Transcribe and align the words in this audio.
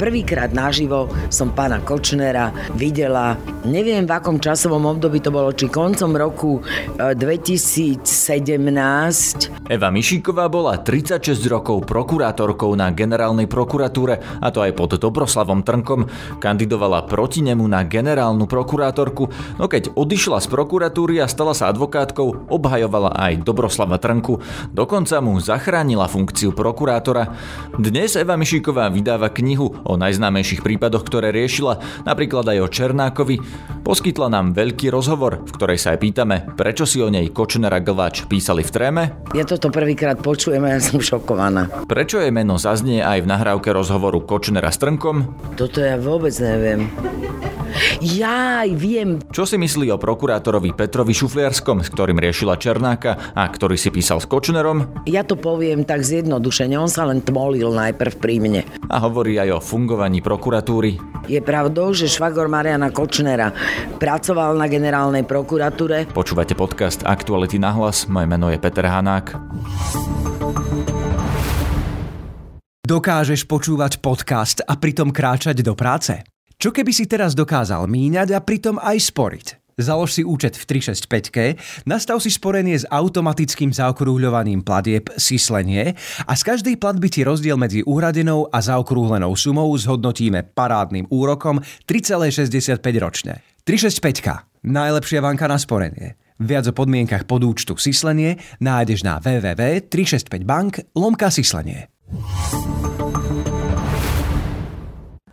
Prvýkrát 0.00 0.48
naživo 0.56 1.12
som 1.28 1.52
pána 1.52 1.76
Kočnera 1.84 2.56
videla, 2.72 3.36
neviem 3.68 4.08
v 4.08 4.16
akom 4.16 4.40
časovom 4.40 4.88
období 4.88 5.20
to 5.20 5.28
bolo, 5.28 5.52
či 5.52 5.68
koncom 5.68 6.16
roku 6.16 6.64
2017. 6.96 8.00
E, 8.00 9.68
Eva 9.68 9.92
Mišíková 9.92 10.48
bola 10.48 10.80
36 10.80 11.44
rokov 11.52 11.84
prokurátorkou 11.84 12.72
na 12.80 12.88
generálnej 12.96 13.44
prokuratúre, 13.44 14.40
a 14.40 14.48
to 14.48 14.64
aj 14.64 14.72
pod 14.72 14.96
Dobroslavom 14.96 15.60
Trnkom. 15.60 16.08
Kandidovala 16.40 17.04
proti 17.04 17.44
nemu 17.44 17.68
na 17.68 17.84
generálnu 17.84 18.48
prokurátorku, 18.48 19.28
no 19.60 19.68
keď 19.68 19.92
odišla 20.00 20.40
z 20.40 20.48
prokuratúry 20.48 21.20
a 21.20 21.28
stala 21.28 21.52
sa 21.52 21.68
advokátkou, 21.68 22.48
obhajovala 22.48 23.20
aj 23.20 23.44
Dobroslava 23.44 24.00
Trnku. 24.00 24.40
Dokonca 24.72 25.20
mu 25.20 25.36
zachránila 25.36 26.08
funkciu 26.08 26.56
prokurátora. 26.56 27.36
Dnes 27.76 28.16
Eva 28.16 28.40
Mišíková 28.40 28.88
vydáva 28.88 29.28
knihu 29.28 29.76
o 29.90 29.98
najznámejších 29.98 30.62
prípadoch, 30.62 31.02
ktoré 31.02 31.34
riešila, 31.34 32.06
napríklad 32.06 32.46
aj 32.46 32.58
o 32.62 32.68
Černákovi, 32.70 33.36
poskytla 33.82 34.30
nám 34.30 34.54
veľký 34.54 34.94
rozhovor, 34.94 35.42
v 35.42 35.50
ktorej 35.50 35.78
sa 35.82 35.92
aj 35.92 35.98
pýtame, 35.98 36.36
prečo 36.54 36.86
si 36.86 37.02
o 37.02 37.10
nej 37.10 37.26
Kočner 37.34 37.74
a 37.74 37.82
Glvač 37.82 38.30
písali 38.30 38.62
v 38.62 38.70
tréme. 38.70 39.02
Ja 39.34 39.42
toto 39.42 39.74
prvýkrát 39.74 40.22
počujem 40.22 40.62
a 40.62 40.78
ja 40.78 40.80
som 40.80 41.02
šokovaná. 41.02 41.66
Prečo 41.90 42.22
jej 42.22 42.30
meno 42.30 42.54
zaznie 42.56 43.02
aj 43.02 43.26
v 43.26 43.30
nahrávke 43.30 43.74
rozhovoru 43.74 44.22
Kočnera 44.22 44.70
s 44.70 44.78
Trnkom? 44.78 45.26
Toto 45.58 45.82
ja 45.82 45.98
vôbec 45.98 46.32
neviem. 46.38 46.86
Ja 48.00 48.64
viem. 48.66 49.20
Čo 49.30 49.46
si 49.46 49.56
myslí 49.56 49.92
o 49.94 50.00
prokurátorovi 50.00 50.74
Petrovi 50.74 51.12
Šufliarskom, 51.14 51.84
s 51.84 51.92
ktorým 51.92 52.18
riešila 52.18 52.60
Černáka 52.60 53.32
a 53.36 53.44
ktorý 53.46 53.76
si 53.76 53.92
písal 53.92 54.18
s 54.18 54.26
Kočnerom? 54.26 55.06
Ja 55.06 55.22
to 55.22 55.36
poviem 55.36 55.84
tak 55.84 56.02
zjednodušene, 56.02 56.76
on 56.76 56.90
sa 56.90 57.06
len 57.06 57.22
tmolil 57.22 57.70
najprv 57.70 58.12
pri 58.18 58.36
mne. 58.40 58.62
A 58.88 58.96
hovorí 59.04 59.38
aj 59.38 59.56
o 59.56 59.60
fungovaní 59.60 60.24
prokuratúry. 60.24 60.98
Je 61.30 61.38
pravdou, 61.38 61.92
že 61.94 62.10
švagor 62.10 62.50
Mariana 62.50 62.90
Kočnera 62.90 63.54
pracoval 64.00 64.56
na 64.58 64.66
generálnej 64.66 65.22
prokuratúre. 65.22 66.10
Počúvate 66.10 66.56
podcast 66.58 67.04
Aktuality 67.06 67.60
na 67.60 67.70
hlas, 67.76 68.08
moje 68.10 68.26
meno 68.26 68.48
je 68.48 68.58
Peter 68.58 68.88
Hanák. 68.88 69.36
Dokážeš 72.90 73.46
počúvať 73.46 74.02
podcast 74.02 74.66
a 74.66 74.74
pritom 74.74 75.14
kráčať 75.14 75.62
do 75.62 75.78
práce? 75.78 76.26
Čo 76.60 76.76
keby 76.76 76.92
si 76.92 77.08
teraz 77.08 77.32
dokázal 77.32 77.88
míňať 77.88 78.36
a 78.36 78.44
pritom 78.44 78.76
aj 78.76 79.08
sporiť? 79.08 79.46
Založ 79.80 80.12
si 80.12 80.20
účet 80.20 80.60
v 80.60 80.76
365, 80.76 81.88
nastav 81.88 82.20
si 82.20 82.28
sporenie 82.28 82.76
s 82.76 82.84
automatickým 82.84 83.72
zaokrúhľovaním 83.72 84.60
platieb 84.60 85.08
Sislenie 85.16 85.96
a 86.28 86.32
z 86.36 86.42
každej 86.44 86.76
platby 86.76 87.08
ti 87.08 87.24
rozdiel 87.24 87.56
medzi 87.56 87.80
uhradenou 87.80 88.52
a 88.52 88.60
zaokrúhlenou 88.60 89.32
sumou 89.40 89.72
zhodnotíme 89.72 90.52
parádnym 90.52 91.08
úrokom 91.08 91.64
3,65 91.88 92.76
ročne. 93.00 93.40
365. 93.64 94.44
Najlepšia 94.60 95.24
banka 95.24 95.48
na 95.48 95.56
sporenie. 95.56 96.20
Viac 96.44 96.68
o 96.68 96.76
podmienkach 96.76 97.24
podúčtu 97.24 97.80
Sislenie 97.80 98.36
nájdeš 98.60 99.00
na 99.00 99.16
www.365bank 99.16 100.92
lomka 100.92 101.32
Sislenie. 101.32 101.88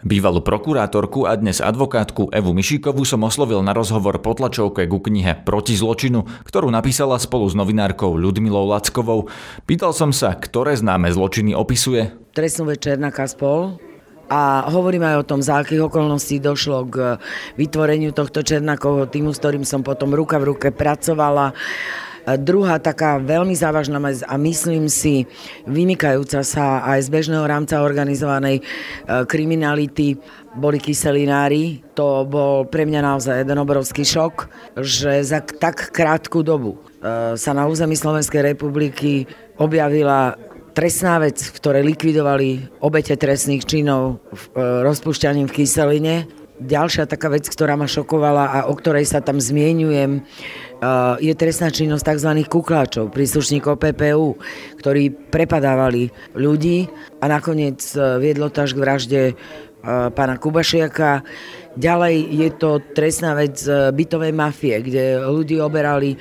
Bývalú 0.07 0.39
prokurátorku 0.39 1.27
a 1.27 1.35
dnes 1.35 1.59
advokátku 1.59 2.31
Evu 2.31 2.55
Mišíkovú 2.55 3.03
som 3.03 3.27
oslovil 3.27 3.59
na 3.59 3.75
rozhovor 3.75 4.23
po 4.23 4.31
tlačovke 4.31 4.87
ku 4.87 5.03
knihe 5.03 5.43
Proti 5.43 5.75
zločinu, 5.75 6.23
ktorú 6.47 6.71
napísala 6.71 7.19
spolu 7.19 7.43
s 7.43 7.59
novinárkou 7.59 8.15
Ľudmilou 8.15 8.71
Lackovou. 8.71 9.27
Pýtal 9.67 9.91
som 9.91 10.15
sa, 10.15 10.31
ktoré 10.31 10.79
známe 10.79 11.11
zločiny 11.11 11.51
opisuje. 11.51 12.15
Trestnú 12.31 12.71
večer 12.71 12.95
na 12.95 13.11
Kaspol, 13.11 13.83
a 14.31 14.67
hovorím 14.71 15.07
aj 15.07 15.15
o 15.23 15.27
tom, 15.27 15.39
za 15.43 15.59
akých 15.59 15.91
okolností 15.91 16.39
došlo 16.39 16.87
k 16.87 16.95
vytvoreniu 17.59 18.15
tohto 18.15 18.43
Černákovho 18.43 19.11
týmu, 19.11 19.35
s 19.35 19.39
ktorým 19.43 19.67
som 19.67 19.83
potom 19.83 20.15
ruka 20.15 20.39
v 20.39 20.55
ruke 20.55 20.71
pracovala 20.71 21.51
Druhá 22.35 22.75
taká 22.75 23.15
veľmi 23.23 23.55
závažná 23.55 24.03
a 24.03 24.35
myslím 24.35 24.91
si 24.91 25.23
vymykajúca 25.63 26.43
sa 26.43 26.83
aj 26.83 27.07
z 27.07 27.09
bežného 27.15 27.47
rámca 27.47 27.79
organizovanej 27.79 28.59
e, 28.59 28.63
kriminality 29.23 30.19
boli 30.51 30.75
kyselinári. 30.75 31.87
To 31.95 32.27
bol 32.27 32.67
pre 32.67 32.83
mňa 32.83 32.99
naozaj 32.99 33.47
jeden 33.47 33.63
obrovský 33.63 34.03
šok, 34.03 34.51
že 34.83 35.23
za 35.23 35.39
tak 35.39 35.95
krátku 35.95 36.43
dobu 36.43 36.75
e, 36.75 37.39
sa 37.39 37.55
na 37.55 37.63
území 37.63 37.95
Slovenskej 37.95 38.43
republiky 38.43 39.23
objavila 39.55 40.35
trestná 40.75 41.23
vec, 41.23 41.39
ktoré 41.39 41.79
likvidovali 41.79 42.83
obete 42.83 43.15
trestných 43.15 43.63
činov 43.63 44.19
e, 44.51 44.61
rozpúšťaním 44.83 45.47
v 45.47 45.55
kyseline. 45.63 46.15
Ďalšia 46.57 47.07
taká 47.07 47.31
vec, 47.31 47.45
ktorá 47.47 47.77
ma 47.77 47.85
šokovala 47.85 48.49
a 48.49 48.59
o 48.67 48.73
ktorej 48.73 49.05
sa 49.05 49.21
tam 49.21 49.37
zmienujem, 49.37 50.25
je 51.17 51.33
trestná 51.33 51.73
činnosť 51.73 52.03
tzv. 52.13 52.31
kukláčov, 52.45 53.09
príslušníkov 53.09 53.81
PPU, 53.81 54.37
ktorí 54.77 55.09
prepadávali 55.09 56.13
ľudí 56.37 56.85
a 57.17 57.25
nakoniec 57.25 57.81
e, 57.97 58.21
viedlo 58.21 58.53
to 58.53 58.61
až 58.61 58.77
k 58.77 58.81
vražde 58.81 59.21
e, 59.31 59.33
pána 60.13 60.37
Kubašiaka. 60.37 61.25
Ďalej 61.77 62.15
je 62.29 62.49
to 62.57 62.81
trestná 62.93 63.37
vec 63.37 63.57
bytovej 63.93 64.33
mafie, 64.33 64.81
kde 64.81 65.21
ľudí 65.21 65.61
oberali 65.61 66.17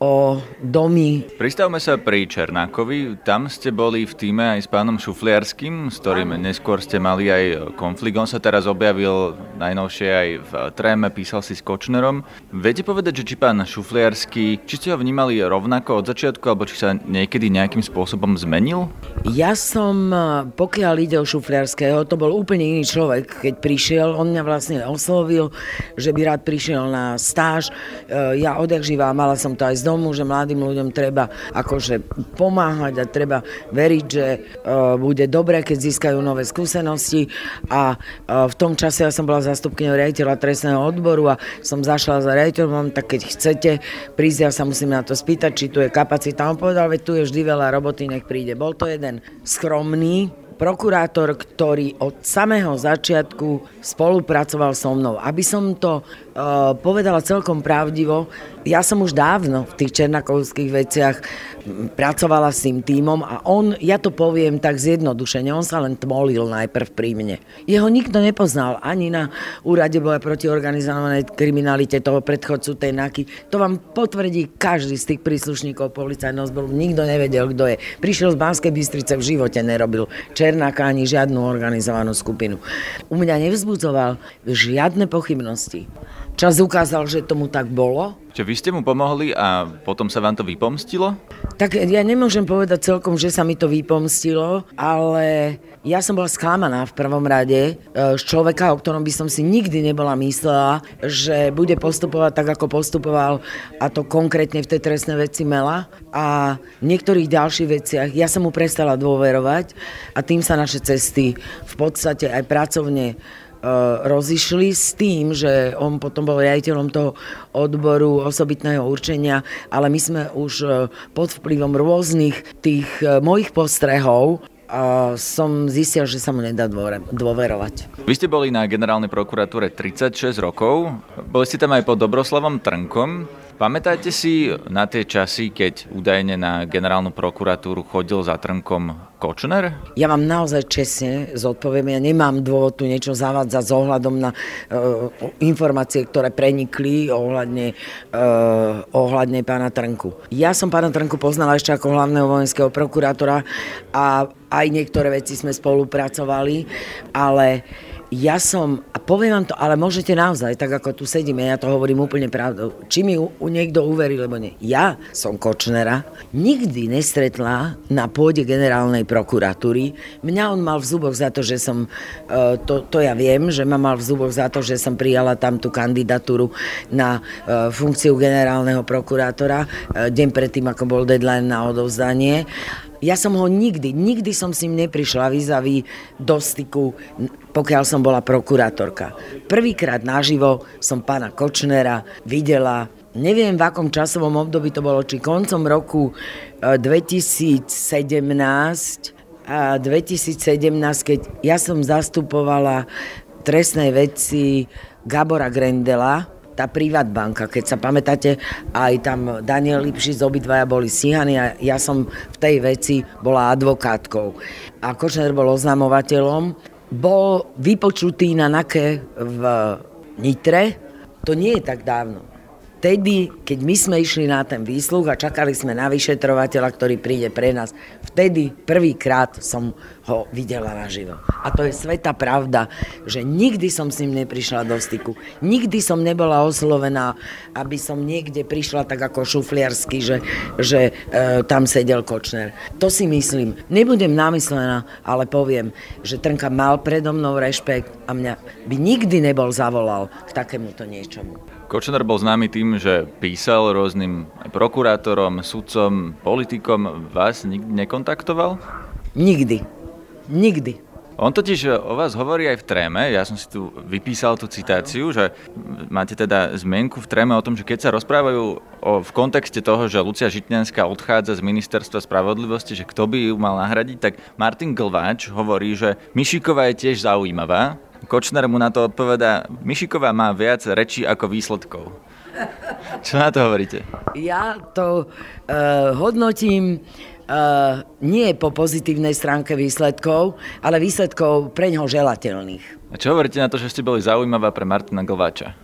o 0.00 0.40
domy. 0.64 1.28
Pristavme 1.36 1.76
sa 1.76 2.00
pri 2.00 2.24
Černákovi. 2.24 3.20
Tam 3.20 3.52
ste 3.52 3.68
boli 3.68 4.08
v 4.08 4.16
týme 4.16 4.56
aj 4.56 4.64
s 4.64 4.68
pánom 4.72 4.96
Šufliarským, 4.96 5.92
s 5.92 6.00
ktorým 6.00 6.40
neskôr 6.40 6.80
ste 6.80 6.96
mali 6.96 7.28
aj 7.28 7.76
konflikt. 7.76 8.16
On 8.16 8.24
sa 8.24 8.40
teraz 8.40 8.64
objavil 8.64 9.36
najnovšie 9.60 10.08
aj 10.08 10.28
v 10.40 10.52
tréme, 10.72 11.12
písal 11.12 11.44
si 11.44 11.52
s 11.52 11.60
Kočnerom. 11.60 12.24
Viete 12.48 12.80
povedať, 12.80 13.20
že 13.20 13.28
či 13.28 13.36
pán 13.36 13.60
Šufliarský, 13.60 14.64
či 14.64 14.74
ste 14.80 14.88
ho 14.88 14.96
vnímali 14.96 15.36
rovnako 15.44 16.00
od 16.00 16.08
začiatku, 16.08 16.48
alebo 16.48 16.64
či 16.64 16.80
sa 16.80 16.96
niekedy 16.96 17.52
nejakým 17.52 17.84
spôsobom 17.84 18.40
zmenil? 18.40 18.88
Ja 19.28 19.52
som, 19.52 20.08
pokiaľ 20.56 20.94
ide 20.96 21.20
o 21.20 21.28
Šufliarského, 21.28 22.08
to 22.08 22.16
bol 22.16 22.32
úplne 22.32 22.64
iný 22.64 22.88
človek, 22.88 23.44
keď 23.44 23.54
prišiel. 23.60 24.16
On 24.16 24.32
mňa 24.32 24.42
vlastne 24.48 24.80
oslovil, 24.88 25.52
že 26.00 26.16
by 26.16 26.20
rád 26.24 26.40
prišiel 26.48 26.88
na 26.88 27.20
stáž. 27.20 27.68
E, 28.08 28.40
ja 28.40 28.56
odjak 28.56 28.80
živá, 28.80 29.12
mala 29.12 29.36
som 29.36 29.52
to 29.52 29.68
aj 29.68 29.76
z 29.76 29.89
domu, 29.90 30.14
že 30.14 30.22
mladým 30.22 30.62
ľuďom 30.62 30.94
treba 30.94 31.26
akože 31.50 31.98
pomáhať 32.38 32.94
a 33.02 33.04
treba 33.10 33.42
veriť, 33.74 34.04
že 34.06 34.26
uh, 34.38 34.94
bude 34.94 35.26
dobré, 35.26 35.66
keď 35.66 35.90
získajú 35.90 36.22
nové 36.22 36.46
skúsenosti 36.46 37.26
a 37.66 37.98
uh, 37.98 38.46
v 38.46 38.54
tom 38.54 38.78
čase 38.78 39.02
ja 39.02 39.10
som 39.10 39.26
bola 39.26 39.42
zastupkyňou 39.42 39.98
riaditeľa 39.98 40.38
trestného 40.38 40.78
odboru 40.78 41.34
a 41.34 41.40
som 41.60 41.82
zašla 41.82 42.22
za 42.22 42.32
riaditeľom, 42.38 42.94
tak 42.94 43.10
keď 43.10 43.20
chcete 43.26 43.70
prísť, 44.14 44.38
ja 44.46 44.50
sa 44.54 44.62
musím 44.62 44.94
na 44.94 45.02
to 45.02 45.18
spýtať, 45.18 45.52
či 45.58 45.66
tu 45.66 45.82
je 45.82 45.90
kapacita. 45.90 46.46
On 46.46 46.54
povedal, 46.54 46.86
že 46.94 47.02
tu 47.02 47.12
je 47.18 47.26
vždy 47.26 47.40
veľa 47.42 47.74
roboty, 47.74 48.06
nech 48.06 48.24
príde. 48.24 48.54
Bol 48.54 48.78
to 48.78 48.86
jeden 48.86 49.18
skromný, 49.42 50.30
prokurátor, 50.60 51.40
ktorý 51.40 51.96
od 52.04 52.20
samého 52.20 52.76
začiatku 52.76 53.80
spolupracoval 53.80 54.76
so 54.76 54.92
mnou. 54.92 55.16
Aby 55.16 55.40
som 55.40 55.72
to 55.72 56.04
uh, 56.04 56.76
povedala 56.76 57.24
celkom 57.24 57.64
pravdivo, 57.64 58.28
ja 58.64 58.84
som 58.84 59.00
už 59.00 59.16
dávno 59.16 59.64
v 59.64 59.74
tých 59.80 60.04
černakovských 60.04 60.70
veciach 60.70 61.16
pracovala 61.96 62.52
s 62.52 62.64
tým 62.64 62.80
týmom 62.80 63.20
a 63.20 63.44
on, 63.44 63.76
ja 63.80 64.00
to 64.00 64.12
poviem 64.12 64.60
tak 64.60 64.80
zjednodušene, 64.80 65.52
on 65.52 65.64
sa 65.64 65.80
len 65.80 65.96
tmolil 65.96 66.48
najprv 66.48 66.88
pri 66.92 67.10
mne. 67.12 67.36
Jeho 67.68 67.88
nikto 67.88 68.20
nepoznal 68.20 68.80
ani 68.80 69.12
na 69.12 69.28
úrade 69.64 70.00
boja 70.00 70.20
proti 70.20 70.48
organizovanej 70.48 71.28
kriminalite 71.36 72.00
toho 72.00 72.24
predchodcu 72.24 72.76
tej 72.76 72.92
NAKY. 72.96 73.22
To 73.52 73.60
vám 73.60 73.80
potvrdí 73.92 74.56
každý 74.56 74.96
z 74.96 75.14
tých 75.14 75.20
príslušníkov 75.20 75.92
policajného 75.92 76.48
zboru. 76.48 76.68
Nikto 76.72 77.04
nevedel, 77.04 77.52
kto 77.52 77.64
je. 77.68 77.76
Prišiel 78.00 78.32
z 78.34 78.40
Banskej 78.40 78.72
Bystrice, 78.72 79.20
v 79.20 79.36
živote 79.36 79.60
nerobil 79.60 80.08
Černáka 80.32 80.88
ani 80.88 81.04
žiadnu 81.04 81.40
organizovanú 81.40 82.16
skupinu. 82.16 82.56
U 83.12 83.16
mňa 83.20 83.36
nevzbudzoval 83.48 84.16
žiadne 84.48 85.04
pochybnosti. 85.08 85.88
Čas 86.38 86.60
ukázal, 86.62 87.04
že 87.04 87.26
tomu 87.26 87.50
tak 87.52 87.68
bolo. 87.68 88.16
Čiže 88.30 88.46
vy 88.46 88.54
ste 88.54 88.70
mu 88.70 88.80
pomohli 88.86 89.34
a 89.34 89.66
potom 89.66 90.06
sa 90.06 90.22
vám 90.22 90.38
to 90.38 90.46
vypomstilo? 90.46 91.18
Tak 91.58 91.74
ja 91.76 92.00
nemôžem 92.06 92.46
povedať 92.46 92.94
celkom, 92.94 93.18
že 93.18 93.28
sa 93.28 93.42
mi 93.42 93.58
to 93.58 93.66
vypomstilo, 93.66 94.62
ale 94.78 95.58
ja 95.82 95.98
som 95.98 96.14
bola 96.14 96.30
sklamaná 96.30 96.86
v 96.86 96.96
prvom 96.96 97.26
rade 97.26 97.60
e, 97.60 97.74
z 97.92 98.22
človeka, 98.22 98.70
o 98.70 98.78
ktorom 98.78 99.02
by 99.02 99.12
som 99.12 99.26
si 99.26 99.42
nikdy 99.42 99.82
nebola 99.82 100.14
myslela, 100.14 100.84
že 101.02 101.50
bude 101.50 101.74
postupovať 101.74 102.32
tak, 102.36 102.48
ako 102.54 102.70
postupoval 102.70 103.42
a 103.82 103.86
to 103.90 104.06
konkrétne 104.06 104.62
v 104.62 104.70
tej 104.70 104.80
trestnej 104.80 105.18
veci 105.18 105.42
Mela 105.42 105.90
a 106.14 106.56
v 106.80 106.84
niektorých 106.86 107.26
ďalších 107.26 107.68
veciach 107.68 108.08
ja 108.14 108.30
som 108.30 108.46
mu 108.46 108.54
prestala 108.54 108.94
dôverovať 108.94 109.74
a 110.14 110.22
tým 110.22 110.44
sa 110.44 110.54
naše 110.54 110.78
cesty 110.78 111.34
v 111.66 111.74
podstate 111.74 112.30
aj 112.30 112.46
pracovne 112.46 113.18
rozišli 114.04 114.72
s 114.72 114.96
tým, 114.96 115.36
že 115.36 115.76
on 115.76 116.00
potom 116.00 116.24
bol 116.24 116.40
riaditeľom 116.40 116.88
toho 116.88 117.12
odboru 117.52 118.24
osobitného 118.24 118.80
určenia, 118.80 119.44
ale 119.68 119.92
my 119.92 120.00
sme 120.00 120.22
už 120.32 120.52
e, 120.64 120.68
pod 121.12 121.28
vplyvom 121.36 121.76
rôznych 121.76 122.60
tých 122.64 122.88
e, 123.04 123.20
mojich 123.20 123.52
postrehov 123.52 124.40
a 124.70 125.14
som 125.18 125.66
zistil, 125.66 126.06
že 126.06 126.22
sa 126.22 126.30
mu 126.30 126.46
nedá 126.46 126.70
dôverovať. 127.10 128.06
Vy 128.06 128.14
ste 128.14 128.30
boli 128.30 128.54
na 128.54 128.64
generálnej 128.70 129.10
prokuratúre 129.10 129.74
36 129.74 130.38
rokov, 130.38 130.94
boli 131.26 131.44
ste 131.44 131.58
tam 131.58 131.74
aj 131.74 131.82
pod 131.82 131.98
Dobroslavom 131.98 132.62
Trnkom. 132.62 133.26
Pamätáte 133.60 134.08
si 134.08 134.48
na 134.72 134.88
tie 134.88 135.04
časy, 135.04 135.52
keď 135.52 135.92
údajne 135.92 136.40
na 136.40 136.64
generálnu 136.64 137.12
prokuratúru 137.12 137.84
chodil 137.84 138.24
za 138.24 138.40
Trnkom 138.40 139.12
Kočner? 139.20 139.76
Ja 140.00 140.08
vám 140.08 140.24
naozaj 140.24 140.64
čestne 140.64 141.36
zodpoviem, 141.36 141.92
ja 141.92 142.00
nemám 142.00 142.40
dôvod 142.40 142.80
tu 142.80 142.88
niečo 142.88 143.12
zavádzať 143.12 143.60
s 143.60 143.68
ohľadom 143.68 144.16
na 144.16 144.32
uh, 144.32 145.12
informácie, 145.44 146.08
ktoré 146.08 146.32
prenikli 146.32 147.12
ohľadne, 147.12 147.76
uh, 148.16 148.80
ohľadne 148.96 149.44
pána 149.44 149.68
Trnku. 149.68 150.32
Ja 150.32 150.56
som 150.56 150.72
pána 150.72 150.88
Trnku 150.88 151.20
poznala 151.20 151.60
ešte 151.60 151.76
ako 151.76 151.92
hlavného 151.92 152.32
vojenského 152.32 152.72
prokurátora 152.72 153.44
a 153.92 154.24
aj 154.48 154.66
niektoré 154.72 155.12
veci 155.12 155.36
sme 155.36 155.52
spolupracovali, 155.52 156.64
ale 157.12 157.60
ja 158.10 158.42
som, 158.42 158.82
a 158.90 158.98
poviem 158.98 159.38
vám 159.38 159.46
to, 159.46 159.54
ale 159.54 159.78
môžete 159.78 160.18
naozaj, 160.18 160.58
tak 160.58 160.82
ako 160.82 160.98
tu 160.98 161.04
sedíme, 161.06 161.46
ja 161.46 161.54
to 161.54 161.70
hovorím 161.70 162.02
úplne 162.02 162.26
pravdou, 162.26 162.74
či 162.90 163.06
mi 163.06 163.14
u, 163.14 163.30
u 163.30 163.46
niekto 163.46 163.86
uverí, 163.86 164.18
lebo 164.18 164.34
nie. 164.34 164.58
Ja 164.58 164.98
som 165.14 165.38
Kočnera 165.38 166.02
nikdy 166.34 166.90
nestretla 166.90 167.78
na 167.86 168.04
pôde 168.10 168.42
generálnej 168.42 169.06
prokuratúry. 169.06 169.94
Mňa 170.26 170.44
on 170.50 170.60
mal 170.60 170.82
v 170.82 170.90
zuboch 170.90 171.14
za 171.14 171.30
to, 171.30 171.46
že 171.46 171.62
som, 171.62 171.86
e, 172.26 172.58
to, 172.66 172.82
to 172.90 172.98
ja 172.98 173.14
viem, 173.14 173.46
že 173.54 173.62
ma 173.62 173.78
mal 173.78 173.94
v 173.94 174.02
zuboch 174.02 174.34
za 174.34 174.50
to, 174.50 174.58
že 174.58 174.74
som 174.74 174.98
prijala 174.98 175.38
tam 175.38 175.62
tú 175.62 175.70
kandidatúru 175.70 176.50
na 176.90 177.22
e, 177.46 177.70
funkciu 177.70 178.18
generálneho 178.18 178.82
prokurátora 178.82 179.64
e, 179.64 179.66
deň 180.10 180.28
predtým, 180.34 180.66
ako 180.66 180.82
bol 180.82 181.02
deadline 181.06 181.46
na 181.46 181.62
odovzdanie 181.70 182.42
ja 183.00 183.16
som 183.16 183.32
ho 183.36 183.48
nikdy, 183.48 183.96
nikdy 183.96 184.30
som 184.36 184.52
s 184.52 184.62
ním 184.64 184.76
neprišla 184.76 185.32
vizaví 185.32 185.84
do 186.20 186.36
styku, 186.36 186.92
pokiaľ 187.50 187.82
som 187.84 188.04
bola 188.04 188.20
prokurátorka. 188.20 189.16
Prvýkrát 189.48 190.04
naživo 190.04 190.68
som 190.78 191.00
pána 191.00 191.32
Kočnera 191.32 192.04
videla, 192.28 192.92
neviem 193.16 193.56
v 193.56 193.64
akom 193.64 193.88
časovom 193.88 194.36
období 194.36 194.70
to 194.70 194.84
bolo, 194.84 195.02
či 195.02 195.18
koncom 195.18 195.64
roku 195.66 196.12
2017 196.60 197.66
e, 197.66 199.20
a 199.50 199.80
2017, 199.82 200.38
keď 201.02 201.20
ja 201.42 201.58
som 201.58 201.82
zastupovala 201.82 202.86
trestnej 203.42 203.90
veci 203.90 204.68
Gabora 205.08 205.48
Grendela, 205.48 206.39
tá 206.68 207.02
banka, 207.08 207.48
keď 207.48 207.64
sa 207.64 207.76
pamätáte, 207.80 208.36
aj 208.76 208.94
tam 209.00 209.40
Daniel 209.40 209.80
Lipšic, 209.80 210.20
obidvaja 210.20 210.68
boli 210.68 210.92
stíhaní 210.92 211.40
a 211.40 211.56
ja 211.56 211.80
som 211.80 212.04
v 212.04 212.36
tej 212.36 212.60
veci 212.60 212.96
bola 213.24 213.56
advokátkou. 213.56 214.28
A 214.84 214.92
Kočner 214.92 215.32
bol 215.32 215.48
oznamovateľom, 215.48 216.52
bol 216.92 217.48
vypočutý 217.56 218.36
na 218.36 218.52
NAKE 218.52 218.86
v 219.16 219.42
Nitre, 220.20 220.64
to 221.24 221.32
nie 221.32 221.56
je 221.56 221.62
tak 221.64 221.84
dávno 221.84 222.29
vtedy, 222.80 223.28
keď 223.44 223.58
my 223.60 223.74
sme 223.76 223.96
išli 224.00 224.24
na 224.24 224.40
ten 224.40 224.64
výsluh 224.64 225.04
a 225.12 225.20
čakali 225.20 225.52
sme 225.52 225.76
na 225.76 225.92
vyšetrovateľa, 225.92 226.68
ktorý 226.72 226.96
príde 226.96 227.28
pre 227.28 227.52
nás, 227.52 227.76
vtedy 228.08 228.56
prvýkrát 228.56 229.36
som 229.44 229.76
ho 230.08 230.24
videla 230.32 230.72
naživo. 230.72 231.20
A 231.44 231.52
to 231.52 231.68
je 231.68 231.76
sveta 231.76 232.16
pravda, 232.16 232.72
že 233.04 233.20
nikdy 233.20 233.68
som 233.68 233.92
s 233.92 234.00
ním 234.00 234.24
neprišla 234.24 234.64
do 234.64 234.80
styku. 234.80 235.12
Nikdy 235.44 235.76
som 235.84 236.00
nebola 236.00 236.40
oslovená, 236.40 237.20
aby 237.52 237.76
som 237.76 238.00
niekde 238.00 238.48
prišla 238.48 238.88
tak 238.88 239.12
ako 239.12 239.28
šufliarsky, 239.28 240.00
že, 240.00 240.16
že 240.56 240.96
e, 241.12 241.44
tam 241.44 241.68
sedel 241.68 242.00
Kočner. 242.00 242.56
To 242.80 242.88
si 242.88 243.04
myslím. 243.04 243.60
Nebudem 243.68 244.16
námyslená, 244.16 244.88
ale 245.04 245.28
poviem, 245.28 245.68
že 246.00 246.16
Trnka 246.16 246.48
mal 246.48 246.80
predo 246.80 247.12
mnou 247.12 247.36
rešpekt 247.36 247.92
a 248.08 248.16
mňa 248.16 248.40
by 248.64 248.76
nikdy 248.80 249.20
nebol 249.20 249.52
zavolal 249.52 250.08
k 250.24 250.32
takémuto 250.32 250.88
niečomu. 250.88 251.59
Kočner 251.70 252.02
bol 252.02 252.18
známy 252.18 252.50
tým, 252.50 252.82
že 252.82 253.06
písal 253.22 253.70
rôznym 253.70 254.26
prokurátorom, 254.50 255.38
sudcom, 255.46 256.18
politikom. 256.18 257.06
Vás 257.14 257.46
nikdy 257.46 257.86
nekontaktoval? 257.86 258.58
Nikdy. 259.14 259.62
Nikdy. 260.26 260.82
On 261.14 261.30
totiž 261.30 261.70
o 261.78 261.94
vás 261.94 262.18
hovorí 262.18 262.50
aj 262.50 262.64
v 262.64 262.66
tréme, 262.66 263.02
ja 263.14 263.22
som 263.22 263.38
si 263.38 263.46
tu 263.46 263.70
vypísal 263.86 264.34
tú 264.34 264.50
citáciu, 264.50 265.14
že 265.14 265.30
máte 265.86 266.18
teda 266.18 266.58
zmienku 266.58 266.98
v 266.98 267.06
tréme 267.06 267.38
o 267.38 267.44
tom, 267.44 267.54
že 267.54 267.62
keď 267.62 267.78
sa 267.86 267.94
rozprávajú 267.94 268.42
o, 268.58 268.92
v 269.04 269.10
kontexte 269.14 269.62
toho, 269.62 269.86
že 269.86 270.00
Lucia 270.02 270.32
Žitňanská 270.32 270.82
odchádza 270.88 271.38
z 271.38 271.44
ministerstva 271.44 272.02
spravodlivosti, 272.02 272.72
že 272.72 272.88
kto 272.88 273.04
by 273.04 273.30
ju 273.30 273.34
mal 273.38 273.60
nahradiť, 273.62 273.98
tak 274.00 274.18
Martin 274.40 274.74
Glváč 274.74 275.28
hovorí, 275.28 275.76
že 275.76 276.00
Mišiková 276.16 276.72
je 276.72 276.88
tiež 276.88 277.04
zaujímavá, 277.04 277.76
Kočner 278.10 278.50
mu 278.50 278.58
na 278.58 278.74
to 278.74 278.90
odpovedá, 278.90 279.46
Mišiková 279.62 280.10
má 280.10 280.34
viac 280.34 280.66
rečí 280.66 281.06
ako 281.06 281.30
výsledkov. 281.30 281.94
Čo 283.06 283.22
na 283.22 283.30
to 283.30 283.46
hovoríte? 283.46 283.86
Ja 284.18 284.58
to 284.74 285.06
uh, 285.06 285.94
hodnotím 285.94 286.82
uh, 286.82 287.86
nie 288.02 288.34
po 288.34 288.50
pozitívnej 288.50 289.14
stránke 289.14 289.54
výsledkov, 289.54 290.34
ale 290.58 290.82
výsledkov 290.82 291.54
pre 291.54 291.70
ňoho 291.70 291.86
želateľných. 291.86 292.90
A 292.90 292.98
čo 292.98 293.14
hovoríte 293.14 293.38
na 293.38 293.46
to, 293.46 293.62
že 293.62 293.70
ste 293.70 293.86
boli 293.86 294.02
zaujímavá 294.02 294.50
pre 294.50 294.66
Martina 294.66 295.06
Glváča? 295.06 295.54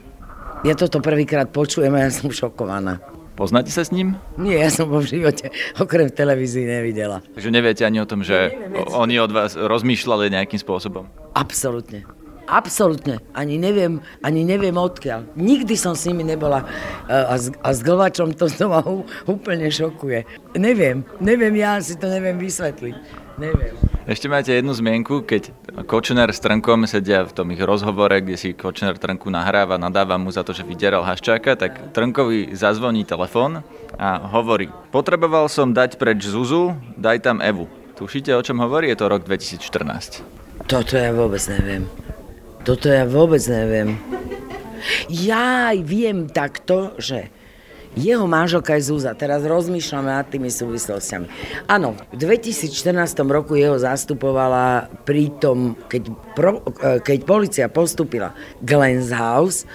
Ja 0.63 0.79
toto 0.79 1.03
prvýkrát 1.03 1.51
počujem 1.51 1.91
a 1.99 2.07
ja 2.07 2.11
som 2.15 2.31
šokovaná. 2.31 3.03
Poznáte 3.35 3.75
sa 3.75 3.83
s 3.83 3.91
ním? 3.91 4.17
Nie, 4.39 4.63
ja 4.65 4.71
som 4.71 4.89
ho 4.89 5.03
v 5.03 5.19
živote 5.19 5.51
okrem 5.77 6.09
televízii 6.09 6.63
nevidela. 6.63 7.21
Takže 7.35 7.51
neviete 7.51 7.83
ani 7.83 7.99
o 8.01 8.07
tom, 8.07 8.23
že 8.23 8.55
oni 8.95 9.19
od 9.19 9.35
vás 9.35 9.59
rozmýšľali 9.59 10.31
nejakým 10.31 10.63
spôsobom? 10.63 11.11
Absolutne. 11.37 12.07
Absolutne. 12.47 13.19
Ani 13.35 13.59
neviem, 13.59 13.99
ani 14.23 14.47
neviem 14.47 14.75
odkiaľ. 14.79 15.35
Nikdy 15.35 15.75
som 15.75 15.99
s 15.99 16.07
nimi 16.07 16.23
nebola 16.23 16.63
a 17.11 17.35
s, 17.35 17.51
a 17.59 17.69
s 17.75 17.83
Glvačom 17.83 18.39
to 18.39 18.47
znova 18.55 18.87
úplne 19.27 19.67
šokuje. 19.67 20.23
Neviem, 20.55 21.03
neviem, 21.19 21.55
ja 21.59 21.83
si 21.83 21.99
to 21.99 22.07
neviem 22.07 22.39
vysvetliť. 22.39 23.27
Neviem. 23.37 23.77
Ešte 24.09 24.33
máte 24.33 24.55
jednu 24.55 24.73
zmienku, 24.73 25.29
keď 25.29 25.53
Kočner 25.85 26.33
s 26.33 26.41
Trnkom 26.41 26.89
sedia 26.89 27.27
v 27.27 27.37
tom 27.37 27.53
ich 27.53 27.61
rozhovore, 27.61 28.23
kde 28.23 28.39
si 28.39 28.57
Kočner 28.57 28.97
Trnku 28.97 29.29
nahráva, 29.29 29.77
nadáva 29.77 30.17
mu 30.17 30.33
za 30.33 30.41
to, 30.41 30.57
že 30.57 30.65
vydieral 30.65 31.05
Haščáka, 31.05 31.59
tak 31.59 31.93
Trnkovi 31.93 32.57
zazvoní 32.57 33.05
telefón 33.05 33.61
a 34.01 34.23
hovorí, 34.33 34.73
potreboval 34.89 35.53
som 35.53 35.75
dať 35.75 36.01
preč 36.01 36.25
Zuzu, 36.25 36.79
daj 36.97 37.29
tam 37.29 37.45
Evu. 37.45 37.69
Tušíte, 37.99 38.33
o 38.33 38.41
čom 38.41 38.63
hovorí? 38.63 38.89
Je 38.95 38.97
to 38.97 39.11
rok 39.11 39.27
2014. 39.29 40.25
Toto 40.65 40.97
ja 40.97 41.13
vôbec 41.13 41.43
neviem. 41.53 41.85
Toto 42.67 42.91
ja 42.91 43.07
vôbec 43.07 43.39
neviem. 43.47 43.95
Ja 45.07 45.71
viem 45.71 46.27
takto, 46.27 46.99
že 46.99 47.31
jeho 47.97 48.29
manželka 48.29 48.77
je 48.77 48.93
Zúza. 48.93 49.17
Teraz 49.17 49.41
rozmýšľame 49.41 50.13
nad 50.13 50.29
tými 50.29 50.53
súvislostiami. 50.53 51.27
Áno, 51.65 51.97
v 52.13 52.17
2014 52.21 52.69
roku 53.25 53.57
jeho 53.57 53.81
zastupovala 53.81 54.93
pri 55.09 55.33
tom, 55.41 55.73
keď, 55.89 56.13
pro, 56.37 56.61
e, 56.85 57.01
keď 57.01 57.19
policia 57.25 57.67
postupila 57.73 58.37
Glens 58.61 59.09
House 59.09 59.65
e, 59.65 59.67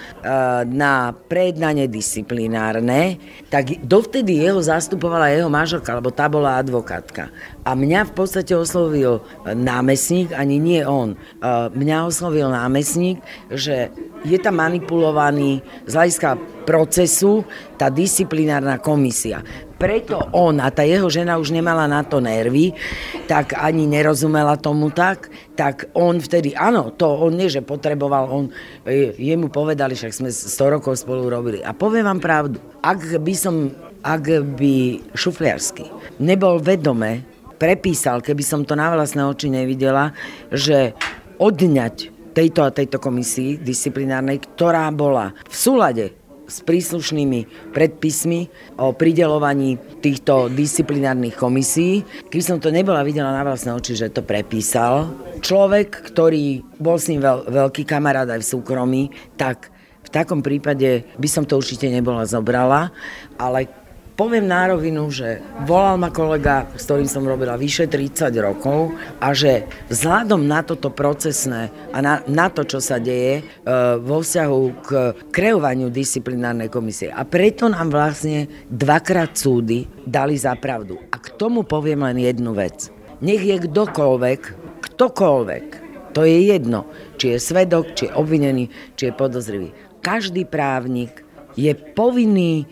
na 0.70 1.10
prejednanie 1.10 1.90
disciplinárne, 1.90 3.18
tak 3.50 3.82
dovtedy 3.82 4.38
jeho 4.38 4.62
zastupovala 4.62 5.34
jeho 5.34 5.50
manželka, 5.50 5.98
lebo 5.98 6.14
tá 6.14 6.30
bola 6.30 6.62
advokátka. 6.62 7.26
A 7.66 7.74
mňa 7.74 8.06
v 8.06 8.12
podstate 8.14 8.54
oslovil 8.54 9.18
námestník, 9.50 10.30
ani 10.30 10.62
nie 10.62 10.86
on. 10.86 11.18
E, 11.18 11.50
mňa 11.74 12.06
oslovil 12.06 12.46
námestník, 12.54 13.18
že 13.50 13.90
je 14.22 14.38
tam 14.38 14.62
manipulovaný 14.62 15.66
z 15.90 15.92
hľadiska 15.98 16.38
procesu 16.62 17.42
tá 17.82 17.90
disciplinárna 17.90 18.78
komisia. 18.78 19.42
Preto 19.74 20.30
on 20.30 20.62
a 20.62 20.70
tá 20.70 20.86
jeho 20.86 21.10
žena 21.10 21.34
už 21.42 21.50
nemala 21.50 21.90
na 21.90 22.06
to 22.06 22.22
nervy, 22.22 22.70
tak 23.26 23.58
ani 23.58 23.90
nerozumela 23.90 24.54
tomu 24.54 24.94
tak, 24.94 25.26
tak 25.58 25.90
on 25.98 26.22
vtedy, 26.22 26.54
áno, 26.54 26.94
to 26.94 27.10
on 27.10 27.34
nie, 27.34 27.50
že 27.50 27.58
potreboval, 27.66 28.30
on, 28.30 28.44
e, 28.86 29.18
jemu 29.18 29.50
povedali, 29.50 29.98
však 29.98 30.14
sme 30.14 30.30
100 30.30 30.74
rokov 30.78 31.02
spolu 31.02 31.26
robili. 31.26 31.58
A 31.66 31.74
poviem 31.74 32.06
vám 32.06 32.22
pravdu, 32.22 32.62
ak 32.78 33.18
by 33.18 33.34
som, 33.34 33.74
ak 34.06 34.54
by 34.54 35.02
šufliarsky 35.18 35.90
nebol 36.22 36.62
vedome, 36.62 37.26
prepísal, 37.58 38.22
keby 38.22 38.46
som 38.46 38.62
to 38.62 38.78
na 38.78 38.94
vlastné 38.94 39.26
oči 39.26 39.50
nevidela, 39.50 40.14
že 40.54 40.94
odňať 41.42 42.14
tejto 42.32 42.62
a 42.62 42.70
tejto 42.70 43.02
komisii 43.02 43.60
disciplinárnej, 43.60 44.40
ktorá 44.40 44.88
bola 44.94 45.34
v 45.50 45.54
súlade 45.54 46.21
s 46.46 46.60
príslušnými 46.66 47.72
predpismi 47.72 48.50
o 48.78 48.92
pridelovaní 48.92 49.78
týchto 50.02 50.50
disciplinárnych 50.52 51.38
komisí. 51.38 52.02
Keď 52.28 52.42
som 52.42 52.58
to 52.58 52.74
nebola 52.74 53.06
videla 53.06 53.32
na 53.32 53.46
vlastné 53.46 53.72
oči, 53.72 53.98
že 53.98 54.12
to 54.12 54.24
prepísal, 54.26 55.12
človek, 55.40 56.12
ktorý 56.12 56.62
bol 56.78 56.98
s 56.98 57.08
ním 57.10 57.22
veľ, 57.22 57.50
veľký 57.50 57.82
kamarát 57.86 58.28
aj 58.28 58.40
v 58.42 58.50
súkromí, 58.56 59.02
tak 59.38 59.70
v 60.02 60.08
takom 60.10 60.42
prípade 60.42 61.06
by 61.16 61.28
som 61.30 61.46
to 61.46 61.56
určite 61.56 61.86
nebola 61.88 62.26
zobrala, 62.26 62.90
ale 63.38 63.81
Poviem 64.12 64.44
na 64.44 64.68
rovinu, 64.68 65.08
že 65.08 65.40
volal 65.64 65.96
ma 65.96 66.12
kolega, 66.12 66.68
s 66.76 66.84
ktorým 66.84 67.08
som 67.08 67.24
robila 67.24 67.56
vyše 67.56 67.88
30 67.88 68.28
rokov 68.44 68.92
a 69.16 69.32
že 69.32 69.64
vzhľadom 69.88 70.44
na 70.44 70.60
toto 70.60 70.92
procesné 70.92 71.72
a 71.96 72.04
na, 72.04 72.20
na 72.28 72.52
to, 72.52 72.60
čo 72.68 72.76
sa 72.76 73.00
deje 73.00 73.40
e, 73.40 73.42
vo 74.04 74.20
vzťahu 74.20 74.62
k 74.84 74.90
kreovaniu 75.32 75.88
disciplinárnej 75.88 76.68
komisie. 76.68 77.08
A 77.08 77.24
preto 77.24 77.72
nám 77.72 77.88
vlastne 77.88 78.52
dvakrát 78.68 79.32
súdy 79.32 79.88
dali 80.04 80.36
za 80.36 80.52
pravdu. 80.60 81.00
A 81.08 81.16
k 81.16 81.32
tomu 81.40 81.64
poviem 81.64 82.04
len 82.04 82.20
jednu 82.20 82.52
vec. 82.52 82.92
Nech 83.24 83.40
je 83.40 83.64
kdokoľvek, 83.64 84.40
ktokoľvek, 84.92 85.66
to 86.12 86.28
je 86.28 86.52
jedno, 86.52 86.84
či 87.16 87.32
je 87.32 87.38
svedok, 87.40 87.96
či 87.96 88.12
je 88.12 88.16
obvinený, 88.20 88.68
či 88.92 89.08
je 89.08 89.16
podozrivý. 89.16 89.72
Každý 90.04 90.44
právnik 90.44 91.24
je 91.56 91.72
povinný 91.72 92.68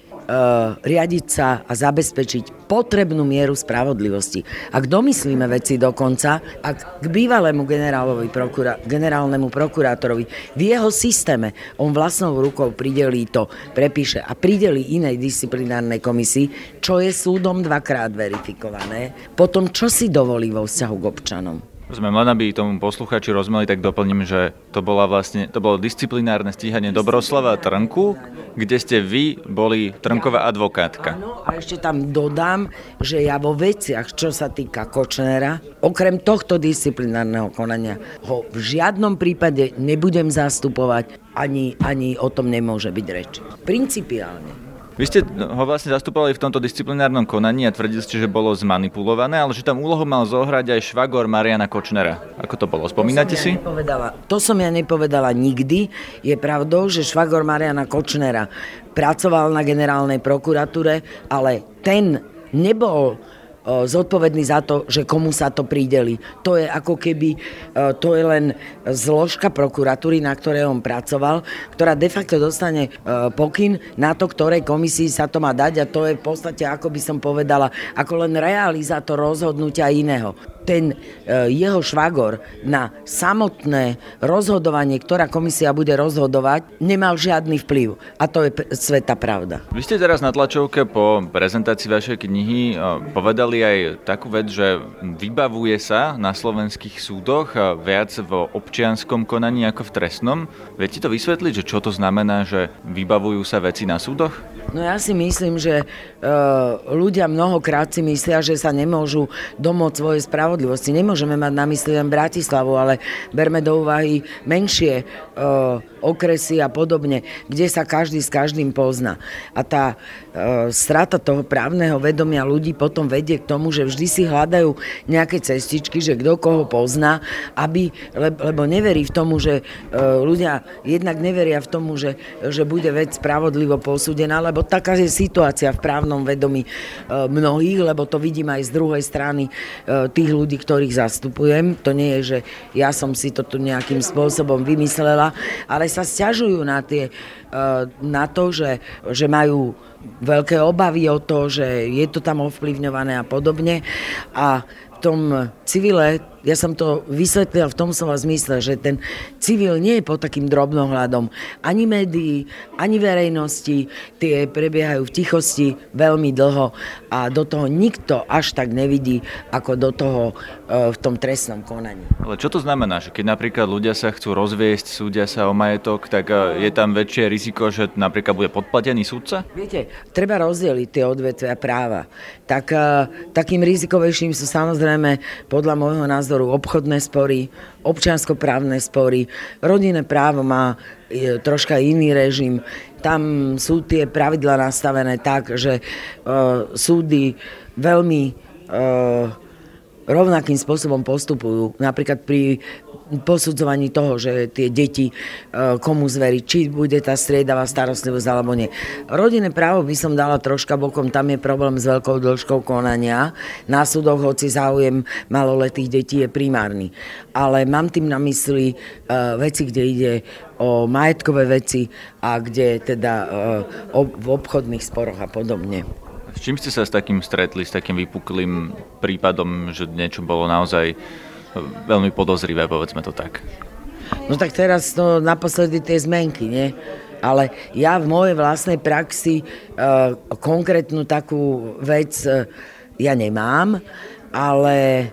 riadiť 0.80 1.24
sa 1.26 1.66
a 1.66 1.72
zabezpečiť 1.74 2.70
potrebnú 2.70 3.26
mieru 3.26 3.58
spravodlivosti. 3.58 4.46
Ak 4.70 4.86
domyslíme 4.86 5.42
veci 5.50 5.74
dokonca, 5.74 6.38
ak 6.62 7.02
k 7.02 7.06
bývalému 7.10 7.66
generálovi 7.66 8.30
prokura, 8.30 8.78
generálnemu 8.86 9.50
prokurátorovi 9.50 10.54
v 10.54 10.60
jeho 10.62 10.88
systéme 10.94 11.50
on 11.82 11.90
vlastnou 11.90 12.38
rukou 12.38 12.70
pridelí 12.70 13.26
to, 13.26 13.50
prepíše 13.74 14.22
a 14.22 14.38
pridelí 14.38 14.94
inej 14.94 15.18
disciplinárnej 15.18 15.98
komisii, 15.98 16.78
čo 16.78 17.02
je 17.02 17.10
súdom 17.10 17.58
dvakrát 17.60 18.14
verifikované, 18.14 19.34
potom 19.34 19.68
čo 19.74 19.90
si 19.90 20.06
dovolí 20.06 20.54
vo 20.54 20.62
vzťahu 20.62 20.96
k 20.96 21.08
občanom? 21.10 21.69
Rozumiem, 21.90 22.22
len 22.22 22.28
aby 22.30 22.54
tomu 22.54 22.78
posluchači 22.78 23.34
rozumeli, 23.34 23.66
tak 23.66 23.82
doplním, 23.82 24.22
že 24.22 24.54
to, 24.70 24.78
bola 24.78 25.10
vlastne, 25.10 25.50
to 25.50 25.58
bolo 25.58 25.74
disciplinárne 25.74 26.54
stíhanie 26.54 26.94
Dobroslava 26.94 27.58
Trnku, 27.58 28.14
kde 28.54 28.76
ste 28.78 29.02
vy 29.02 29.42
boli 29.42 29.90
Trnková 29.98 30.46
advokátka. 30.46 31.18
Áno, 31.18 31.42
a 31.42 31.58
ešte 31.58 31.82
tam 31.82 32.14
dodám, 32.14 32.70
že 33.02 33.26
ja 33.26 33.42
vo 33.42 33.58
veciach, 33.58 34.14
čo 34.14 34.30
sa 34.30 34.46
týka 34.54 34.86
Kočnera, 34.86 35.58
okrem 35.82 36.22
tohto 36.22 36.62
disciplinárneho 36.62 37.50
konania, 37.50 37.98
ho 38.22 38.46
v 38.54 38.58
žiadnom 38.62 39.18
prípade 39.18 39.74
nebudem 39.74 40.30
zastupovať, 40.30 41.18
ani, 41.34 41.74
ani 41.82 42.14
o 42.14 42.30
tom 42.30 42.54
nemôže 42.54 42.94
byť 42.94 43.06
reč. 43.10 43.42
Principiálne. 43.66 44.59
Vy 45.00 45.08
ste 45.08 45.24
ho 45.24 45.64
vlastne 45.64 45.96
zastupovali 45.96 46.36
v 46.36 46.42
tomto 46.44 46.60
disciplinárnom 46.60 47.24
konaní 47.24 47.64
a 47.64 47.72
tvrdili 47.72 48.04
ste, 48.04 48.20
že 48.20 48.28
bolo 48.28 48.52
zmanipulované, 48.52 49.40
ale 49.40 49.56
že 49.56 49.64
tam 49.64 49.80
úlohu 49.80 50.04
mal 50.04 50.28
zohrať 50.28 50.76
aj 50.76 50.92
švagor 50.92 51.24
Mariana 51.24 51.72
Kočnera. 51.72 52.20
Ako 52.36 52.60
to 52.60 52.68
bolo? 52.68 52.84
Spomínate 52.84 53.32
to 53.32 53.40
si? 53.40 53.56
Ja 53.56 53.64
nepovedala. 53.64 54.12
To 54.28 54.36
som 54.36 54.60
ja 54.60 54.68
nepovedala 54.68 55.32
nikdy. 55.32 55.88
Je 56.20 56.36
pravdou, 56.36 56.92
že 56.92 57.00
švagor 57.00 57.48
Mariana 57.48 57.88
Kočnera 57.88 58.52
pracoval 58.92 59.48
na 59.48 59.64
generálnej 59.64 60.20
prokuratúre, 60.20 61.00
ale 61.32 61.64
ten 61.80 62.20
nebol 62.52 63.16
zodpovedný 63.86 64.42
za 64.42 64.60
to, 64.64 64.84
že 64.90 65.06
komu 65.06 65.30
sa 65.30 65.50
to 65.52 65.62
prideli. 65.66 66.18
To 66.42 66.58
je 66.58 66.66
ako 66.66 66.98
keby, 66.98 67.36
to 68.02 68.18
je 68.18 68.24
len 68.24 68.44
zložka 68.88 69.52
prokuratúry, 69.52 70.18
na 70.18 70.34
ktorej 70.34 70.66
on 70.66 70.82
pracoval, 70.82 71.42
ktorá 71.74 71.94
de 71.94 72.08
facto 72.10 72.36
dostane 72.40 72.90
pokyn 73.34 73.78
na 73.94 74.16
to, 74.16 74.26
ktorej 74.26 74.66
komisii 74.66 75.08
sa 75.10 75.30
to 75.30 75.38
má 75.38 75.54
dať 75.54 75.82
a 75.82 75.90
to 75.90 76.06
je 76.08 76.18
v 76.18 76.22
podstate, 76.22 76.64
ako 76.66 76.90
by 76.90 77.00
som 77.00 77.16
povedala, 77.22 77.70
ako 77.94 78.26
len 78.26 78.34
realizátor 78.36 79.20
rozhodnutia 79.20 79.92
iného 79.92 80.34
ten 80.64 80.94
e, 80.94 80.94
jeho 81.50 81.82
švagor 81.82 82.40
na 82.62 82.94
samotné 83.04 83.98
rozhodovanie, 84.22 85.00
ktorá 85.02 85.26
komisia 85.26 85.74
bude 85.74 85.92
rozhodovať, 85.96 86.64
nemal 86.80 87.18
žiadny 87.18 87.60
vplyv. 87.66 87.98
A 88.20 88.24
to 88.30 88.48
je 88.48 88.50
sveta 88.72 89.16
pravda. 89.16 89.64
Vy 89.74 89.82
ste 89.84 90.00
teraz 90.00 90.22
na 90.22 90.30
tlačovke 90.30 90.86
po 90.86 91.24
prezentácii 91.26 91.90
vašej 91.90 92.16
knihy 92.22 92.60
e, 92.72 92.74
povedali 93.10 93.58
aj 93.60 93.78
takú 94.06 94.30
vec, 94.30 94.48
že 94.52 94.78
vybavuje 95.02 95.76
sa 95.82 96.14
na 96.14 96.30
slovenských 96.30 97.02
súdoch 97.02 97.58
e, 97.58 97.74
viac 97.80 98.12
v 98.14 98.48
občianskom 98.54 99.26
konaní 99.26 99.66
ako 99.66 99.90
v 99.90 99.94
trestnom. 99.94 100.38
Viete 100.78 101.02
to 101.02 101.10
vysvetliť, 101.10 101.64
že 101.64 101.68
čo 101.68 101.82
to 101.82 101.90
znamená, 101.90 102.46
že 102.46 102.70
vybavujú 102.86 103.42
sa 103.42 103.58
veci 103.58 103.88
na 103.88 103.98
súdoch? 103.98 104.32
No 104.70 104.86
ja 104.86 105.02
si 105.02 105.10
myslím, 105.10 105.58
že 105.58 105.82
ľudia 106.86 107.26
mnohokrát 107.26 107.90
si 107.90 108.06
myslia, 108.06 108.38
že 108.38 108.54
sa 108.54 108.70
nemôžu 108.70 109.26
domôcť 109.58 109.96
svoje 109.98 110.20
spravodlivosti 110.22 110.59
spravodlivosti. 110.60 110.92
Nemôžeme 110.92 111.36
mať 111.40 111.52
na 111.56 111.64
mysli 111.64 111.96
len 111.96 112.12
Bratislavu, 112.12 112.76
ale 112.76 113.00
berme 113.32 113.64
do 113.64 113.80
úvahy 113.80 114.20
menšie 114.44 115.04
uh, 115.04 115.80
okresy 116.04 116.60
a 116.60 116.68
podobne, 116.68 117.24
kde 117.48 117.66
sa 117.68 117.88
každý 117.88 118.20
s 118.20 118.28
každým 118.28 118.76
pozná. 118.76 119.16
A 119.56 119.64
tá 119.64 119.96
uh, 119.96 120.68
strata 120.68 121.16
toho 121.16 121.40
právneho 121.40 121.96
vedomia 121.96 122.44
ľudí 122.44 122.76
potom 122.76 123.08
vedie 123.08 123.40
k 123.40 123.48
tomu, 123.48 123.72
že 123.72 123.88
vždy 123.88 124.06
si 124.06 124.22
hľadajú 124.28 124.76
nejaké 125.08 125.40
cestičky, 125.40 126.04
že 126.04 126.20
kto 126.20 126.36
koho 126.36 126.68
pozná, 126.68 127.24
aby, 127.56 127.88
lebo 128.16 128.68
neverí 128.68 129.08
v 129.08 129.14
tomu, 129.16 129.40
že 129.40 129.64
uh, 129.64 130.20
ľudia 130.20 130.60
jednak 130.84 131.16
neveria 131.16 131.64
v 131.64 131.68
tomu, 131.72 131.96
že, 131.96 132.20
že 132.44 132.68
bude 132.68 132.92
vec 132.92 133.16
spravodlivo 133.16 133.80
posúdená, 133.80 134.44
lebo 134.44 134.60
taká 134.60 134.92
je 135.00 135.08
situácia 135.08 135.72
v 135.72 135.80
právnom 135.80 136.26
vedomí 136.26 136.66
mnohých, 137.08 137.80
lebo 137.86 138.04
to 138.04 138.18
vidím 138.18 138.50
aj 138.50 138.66
z 138.66 138.74
druhej 138.74 139.02
strany 139.06 139.44
tých 139.86 140.30
ľudí, 140.34 140.39
ľudí, 140.40 140.56
ktorých 140.56 140.96
zastupujem. 140.96 141.76
To 141.84 141.92
nie 141.92 142.18
je, 142.18 142.20
že 142.22 142.38
ja 142.72 142.90
som 142.90 143.12
si 143.12 143.28
to 143.28 143.44
tu 143.44 143.60
nejakým 143.60 144.00
spôsobom 144.00 144.64
vymyslela, 144.64 145.36
ale 145.68 145.84
sa 145.92 146.00
stiažujú 146.00 146.64
na, 146.64 146.80
tie, 146.80 147.12
eh, 147.12 147.82
na 148.00 148.24
to, 148.24 148.48
že, 148.48 148.80
že 149.12 149.28
majú 149.28 149.76
veľké 150.24 150.56
obavy 150.64 151.08
o 151.12 151.20
to, 151.20 151.52
že 151.52 151.92
je 151.92 152.06
to 152.08 152.24
tam 152.24 152.40
ovplyvňované 152.40 153.20
a 153.20 153.24
podobne. 153.24 153.84
A 154.32 154.64
v 154.64 154.98
tom 155.00 155.20
civile 155.68 156.20
ja 156.40 156.56
som 156.56 156.72
to 156.72 157.04
vysvetlila 157.06 157.68
v 157.68 157.78
tom 157.78 157.90
slova 157.92 158.16
zmysle, 158.16 158.64
že 158.64 158.80
ten 158.80 158.96
civil 159.36 159.76
nie 159.76 160.00
je 160.00 160.04
pod 160.04 160.24
takým 160.24 160.48
drobnohľadom 160.48 161.28
ani 161.60 161.84
médií, 161.84 162.48
ani 162.80 162.96
verejnosti, 162.96 163.88
tie 164.16 164.48
prebiehajú 164.48 165.04
v 165.04 165.14
tichosti 165.14 165.68
veľmi 165.92 166.32
dlho 166.32 166.72
a 167.12 167.28
do 167.28 167.44
toho 167.44 167.68
nikto 167.68 168.24
až 168.24 168.56
tak 168.56 168.72
nevidí, 168.72 169.20
ako 169.52 169.76
do 169.76 169.90
toho 169.92 170.22
e, 170.30 170.34
v 170.90 170.96
tom 170.98 171.20
trestnom 171.20 171.60
konaní. 171.60 172.04
Ale 172.24 172.40
čo 172.40 172.48
to 172.48 172.58
znamená, 172.58 173.04
že 173.04 173.12
keď 173.12 173.36
napríklad 173.36 173.68
ľudia 173.68 173.92
sa 173.92 174.08
chcú 174.08 174.32
rozviesť, 174.32 174.88
súdia 174.88 175.28
sa 175.28 175.46
o 175.48 175.52
majetok, 175.52 176.08
tak 176.08 176.32
e, 176.32 176.64
je 176.64 176.70
tam 176.72 176.96
väčšie 176.96 177.28
riziko, 177.28 177.68
že 177.68 177.92
napríklad 177.94 178.32
bude 178.32 178.50
podplatený 178.52 179.04
súdca? 179.04 179.44
Viete, 179.52 179.92
treba 180.16 180.40
rozdeliť 180.40 180.88
tie 180.88 181.04
odvetvia 181.04 181.54
práva. 181.60 182.08
Tak, 182.48 182.64
e, 182.72 182.80
takým 183.36 183.60
rizikovejším 183.60 184.32
sú 184.32 184.48
samozrejme 184.48 185.20
podľa 185.52 185.74
môjho 185.76 186.06
názoru 186.08 186.29
názoru 186.30 186.54
obchodné 186.54 187.02
spory, 187.02 187.50
občianskoprávne 187.82 188.78
spory. 188.78 189.26
Rodinné 189.58 190.06
právo 190.06 190.46
má 190.46 190.78
e, 191.10 191.42
troška 191.42 191.82
iný 191.82 192.14
režim. 192.14 192.62
Tam 193.02 193.58
sú 193.58 193.82
tie 193.82 194.06
pravidla 194.06 194.70
nastavené 194.70 195.18
tak, 195.18 195.56
že 195.56 195.80
uh, 195.80 196.68
súdy 196.76 197.32
veľmi 197.80 198.22
uh, 198.68 199.32
rovnakým 200.08 200.56
spôsobom 200.56 201.04
postupujú. 201.04 201.76
Napríklad 201.76 202.24
pri 202.24 202.60
posudzovaní 203.18 203.90
toho, 203.90 204.14
že 204.22 204.46
tie 204.54 204.70
deti 204.70 205.10
e, 205.10 205.12
komu 205.82 206.06
zveriť, 206.06 206.42
či 206.46 206.58
bude 206.70 206.94
tá 207.02 207.18
striedavá 207.18 207.66
starostlivosť 207.66 208.26
alebo 208.30 208.54
nie. 208.54 208.70
Rodinné 209.10 209.50
právo 209.50 209.82
by 209.82 209.94
som 209.98 210.14
dala 210.14 210.38
troška 210.38 210.78
bokom, 210.78 211.10
tam 211.10 211.34
je 211.34 211.38
problém 211.42 211.74
s 211.74 211.90
veľkou 211.90 212.22
dĺžkou 212.22 212.62
konania. 212.62 213.34
Na 213.66 213.82
súdoch, 213.82 214.22
hoci 214.22 214.46
záujem 214.46 215.02
maloletých 215.26 215.88
detí 215.90 216.16
je 216.22 216.28
primárny. 216.30 216.94
Ale 217.34 217.66
mám 217.66 217.90
tým 217.90 218.06
na 218.06 218.22
mysli 218.22 218.74
uh, 218.74 219.34
veci, 219.38 219.66
kde 219.66 219.82
ide 219.82 220.12
o 220.62 220.86
majetkové 220.86 221.46
veci 221.46 221.90
a 222.22 222.38
kde 222.38 222.82
teda 222.82 223.14
uh, 223.94 224.06
v 224.06 224.26
obchodných 224.28 224.82
sporoch 224.82 225.18
a 225.18 225.26
podobne. 225.30 226.09
Čím 226.40 226.56
ste 226.56 226.72
sa 226.72 226.88
s 226.88 226.90
takým 226.90 227.20
stretli, 227.20 227.68
s 227.68 227.76
takým 227.76 228.00
vypuklým 228.00 228.72
prípadom, 229.04 229.76
že 229.76 229.84
niečo 229.84 230.24
bolo 230.24 230.48
naozaj 230.48 230.96
veľmi 231.84 232.08
podozrivé, 232.16 232.64
povedzme 232.64 233.04
to 233.04 233.12
tak. 233.12 233.44
No 234.24 234.40
tak 234.40 234.56
teraz 234.56 234.96
to 234.96 235.20
naposledy 235.20 235.84
tie 235.84 236.00
zmenky, 236.00 236.48
nie? 236.48 236.72
Ale 237.20 237.52
ja 237.76 238.00
v 238.00 238.08
mojej 238.08 238.32
vlastnej 238.32 238.80
praxi 238.80 239.44
uh, 239.44 240.16
konkrétnu 240.40 241.04
takú 241.04 241.76
vec 241.84 242.16
uh, 242.24 242.48
ja 242.96 243.12
nemám, 243.12 243.76
ale 244.32 245.08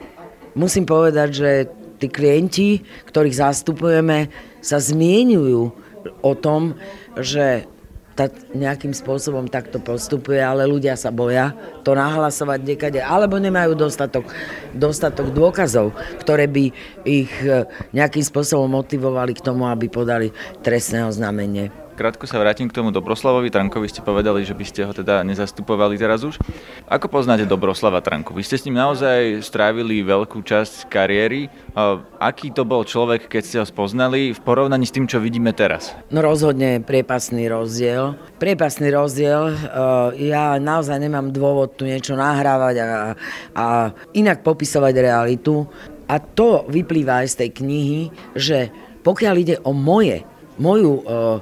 musím 0.55 0.88
povedať, 0.88 1.29
že 1.36 1.51
tí 2.00 2.07
klienti, 2.07 2.79
ktorých 3.12 3.36
zastupujeme, 3.43 4.31
sa 4.63 4.79
zmienujú 4.79 5.75
o 6.24 6.34
tom, 6.39 6.79
že 7.19 7.67
tá 8.17 8.33
nejakým 8.57 8.97
spôsobom 8.97 9.45
takto 9.45 9.77
postupuje, 9.77 10.41
ale 10.41 10.65
ľudia 10.65 10.97
sa 10.97 11.13
boja 11.13 11.53
to 11.86 11.93
nahlasovať 11.93 12.59
niekade, 12.65 13.00
alebo 13.00 13.38
nemajú 13.38 13.77
dostatok, 13.77 14.25
dostatok 14.74 15.29
dôkazov, 15.29 15.93
ktoré 16.25 16.50
by 16.50 16.74
ich 17.05 17.29
e, 17.45 17.69
nejakým 17.93 18.25
spôsobom 18.25 18.65
motivovali 18.74 19.38
k 19.38 19.45
tomu, 19.45 19.69
aby 19.69 19.86
podali 19.86 20.33
trestné 20.65 21.05
oznámenie. 21.05 21.87
Krátko 21.98 22.30
sa 22.30 22.38
vrátim 22.38 22.70
k 22.70 22.77
tomu 22.77 22.94
Dobroslavovi 22.94 23.50
Trankovi. 23.50 23.89
Ste 23.89 24.06
povedali, 24.06 24.46
že 24.46 24.54
by 24.54 24.66
ste 24.70 24.86
ho 24.86 24.94
teda 24.94 25.25
nezastupovali 25.25 25.98
teraz 25.98 26.22
už. 26.22 26.38
Ako 26.86 27.10
poznáte 27.10 27.50
Dobroslava 27.50 28.06
Tranku? 28.06 28.38
Vy 28.38 28.46
ste 28.46 28.62
s 28.62 28.70
ním 28.70 28.77
naozaj 28.77 29.42
strávili 29.42 30.06
veľkú 30.06 30.46
časť 30.46 30.94
kariéry. 30.94 31.50
Aký 32.22 32.54
to 32.54 32.70
bol 32.70 32.86
človek, 32.86 33.25
keď 33.25 33.42
ste 33.42 33.58
ho 33.58 33.66
spoznali 33.66 34.30
v 34.30 34.39
porovnaní 34.46 34.86
s 34.86 34.94
tým, 34.94 35.10
čo 35.10 35.18
vidíme 35.18 35.58
teraz? 35.58 35.98
No 36.13 36.22
rozhodne 36.22 36.86
priepasný 36.86 37.50
rozdiel. 37.50 38.13
Priepasný 38.38 38.94
rozdiel. 38.94 39.58
Ja 40.22 40.62
naozaj 40.62 41.01
nemám 41.01 41.34
dôvod 41.34 41.82
tu 41.82 41.89
niečo 41.89 42.13
nahrávať 42.13 42.75
a, 42.77 42.89
a 43.58 43.66
inak 44.13 44.46
popisovať 44.46 44.94
realitu. 45.01 45.66
A 46.06 46.22
to 46.22 46.62
vyplýva 46.70 47.25
aj 47.25 47.34
z 47.34 47.38
tej 47.42 47.50
knihy, 47.58 48.01
že 48.38 48.70
pokiaľ 49.01 49.36
ide 49.42 49.58
o 49.66 49.74
moje, 49.74 50.22
moju 50.62 51.01
uh, 51.01 51.42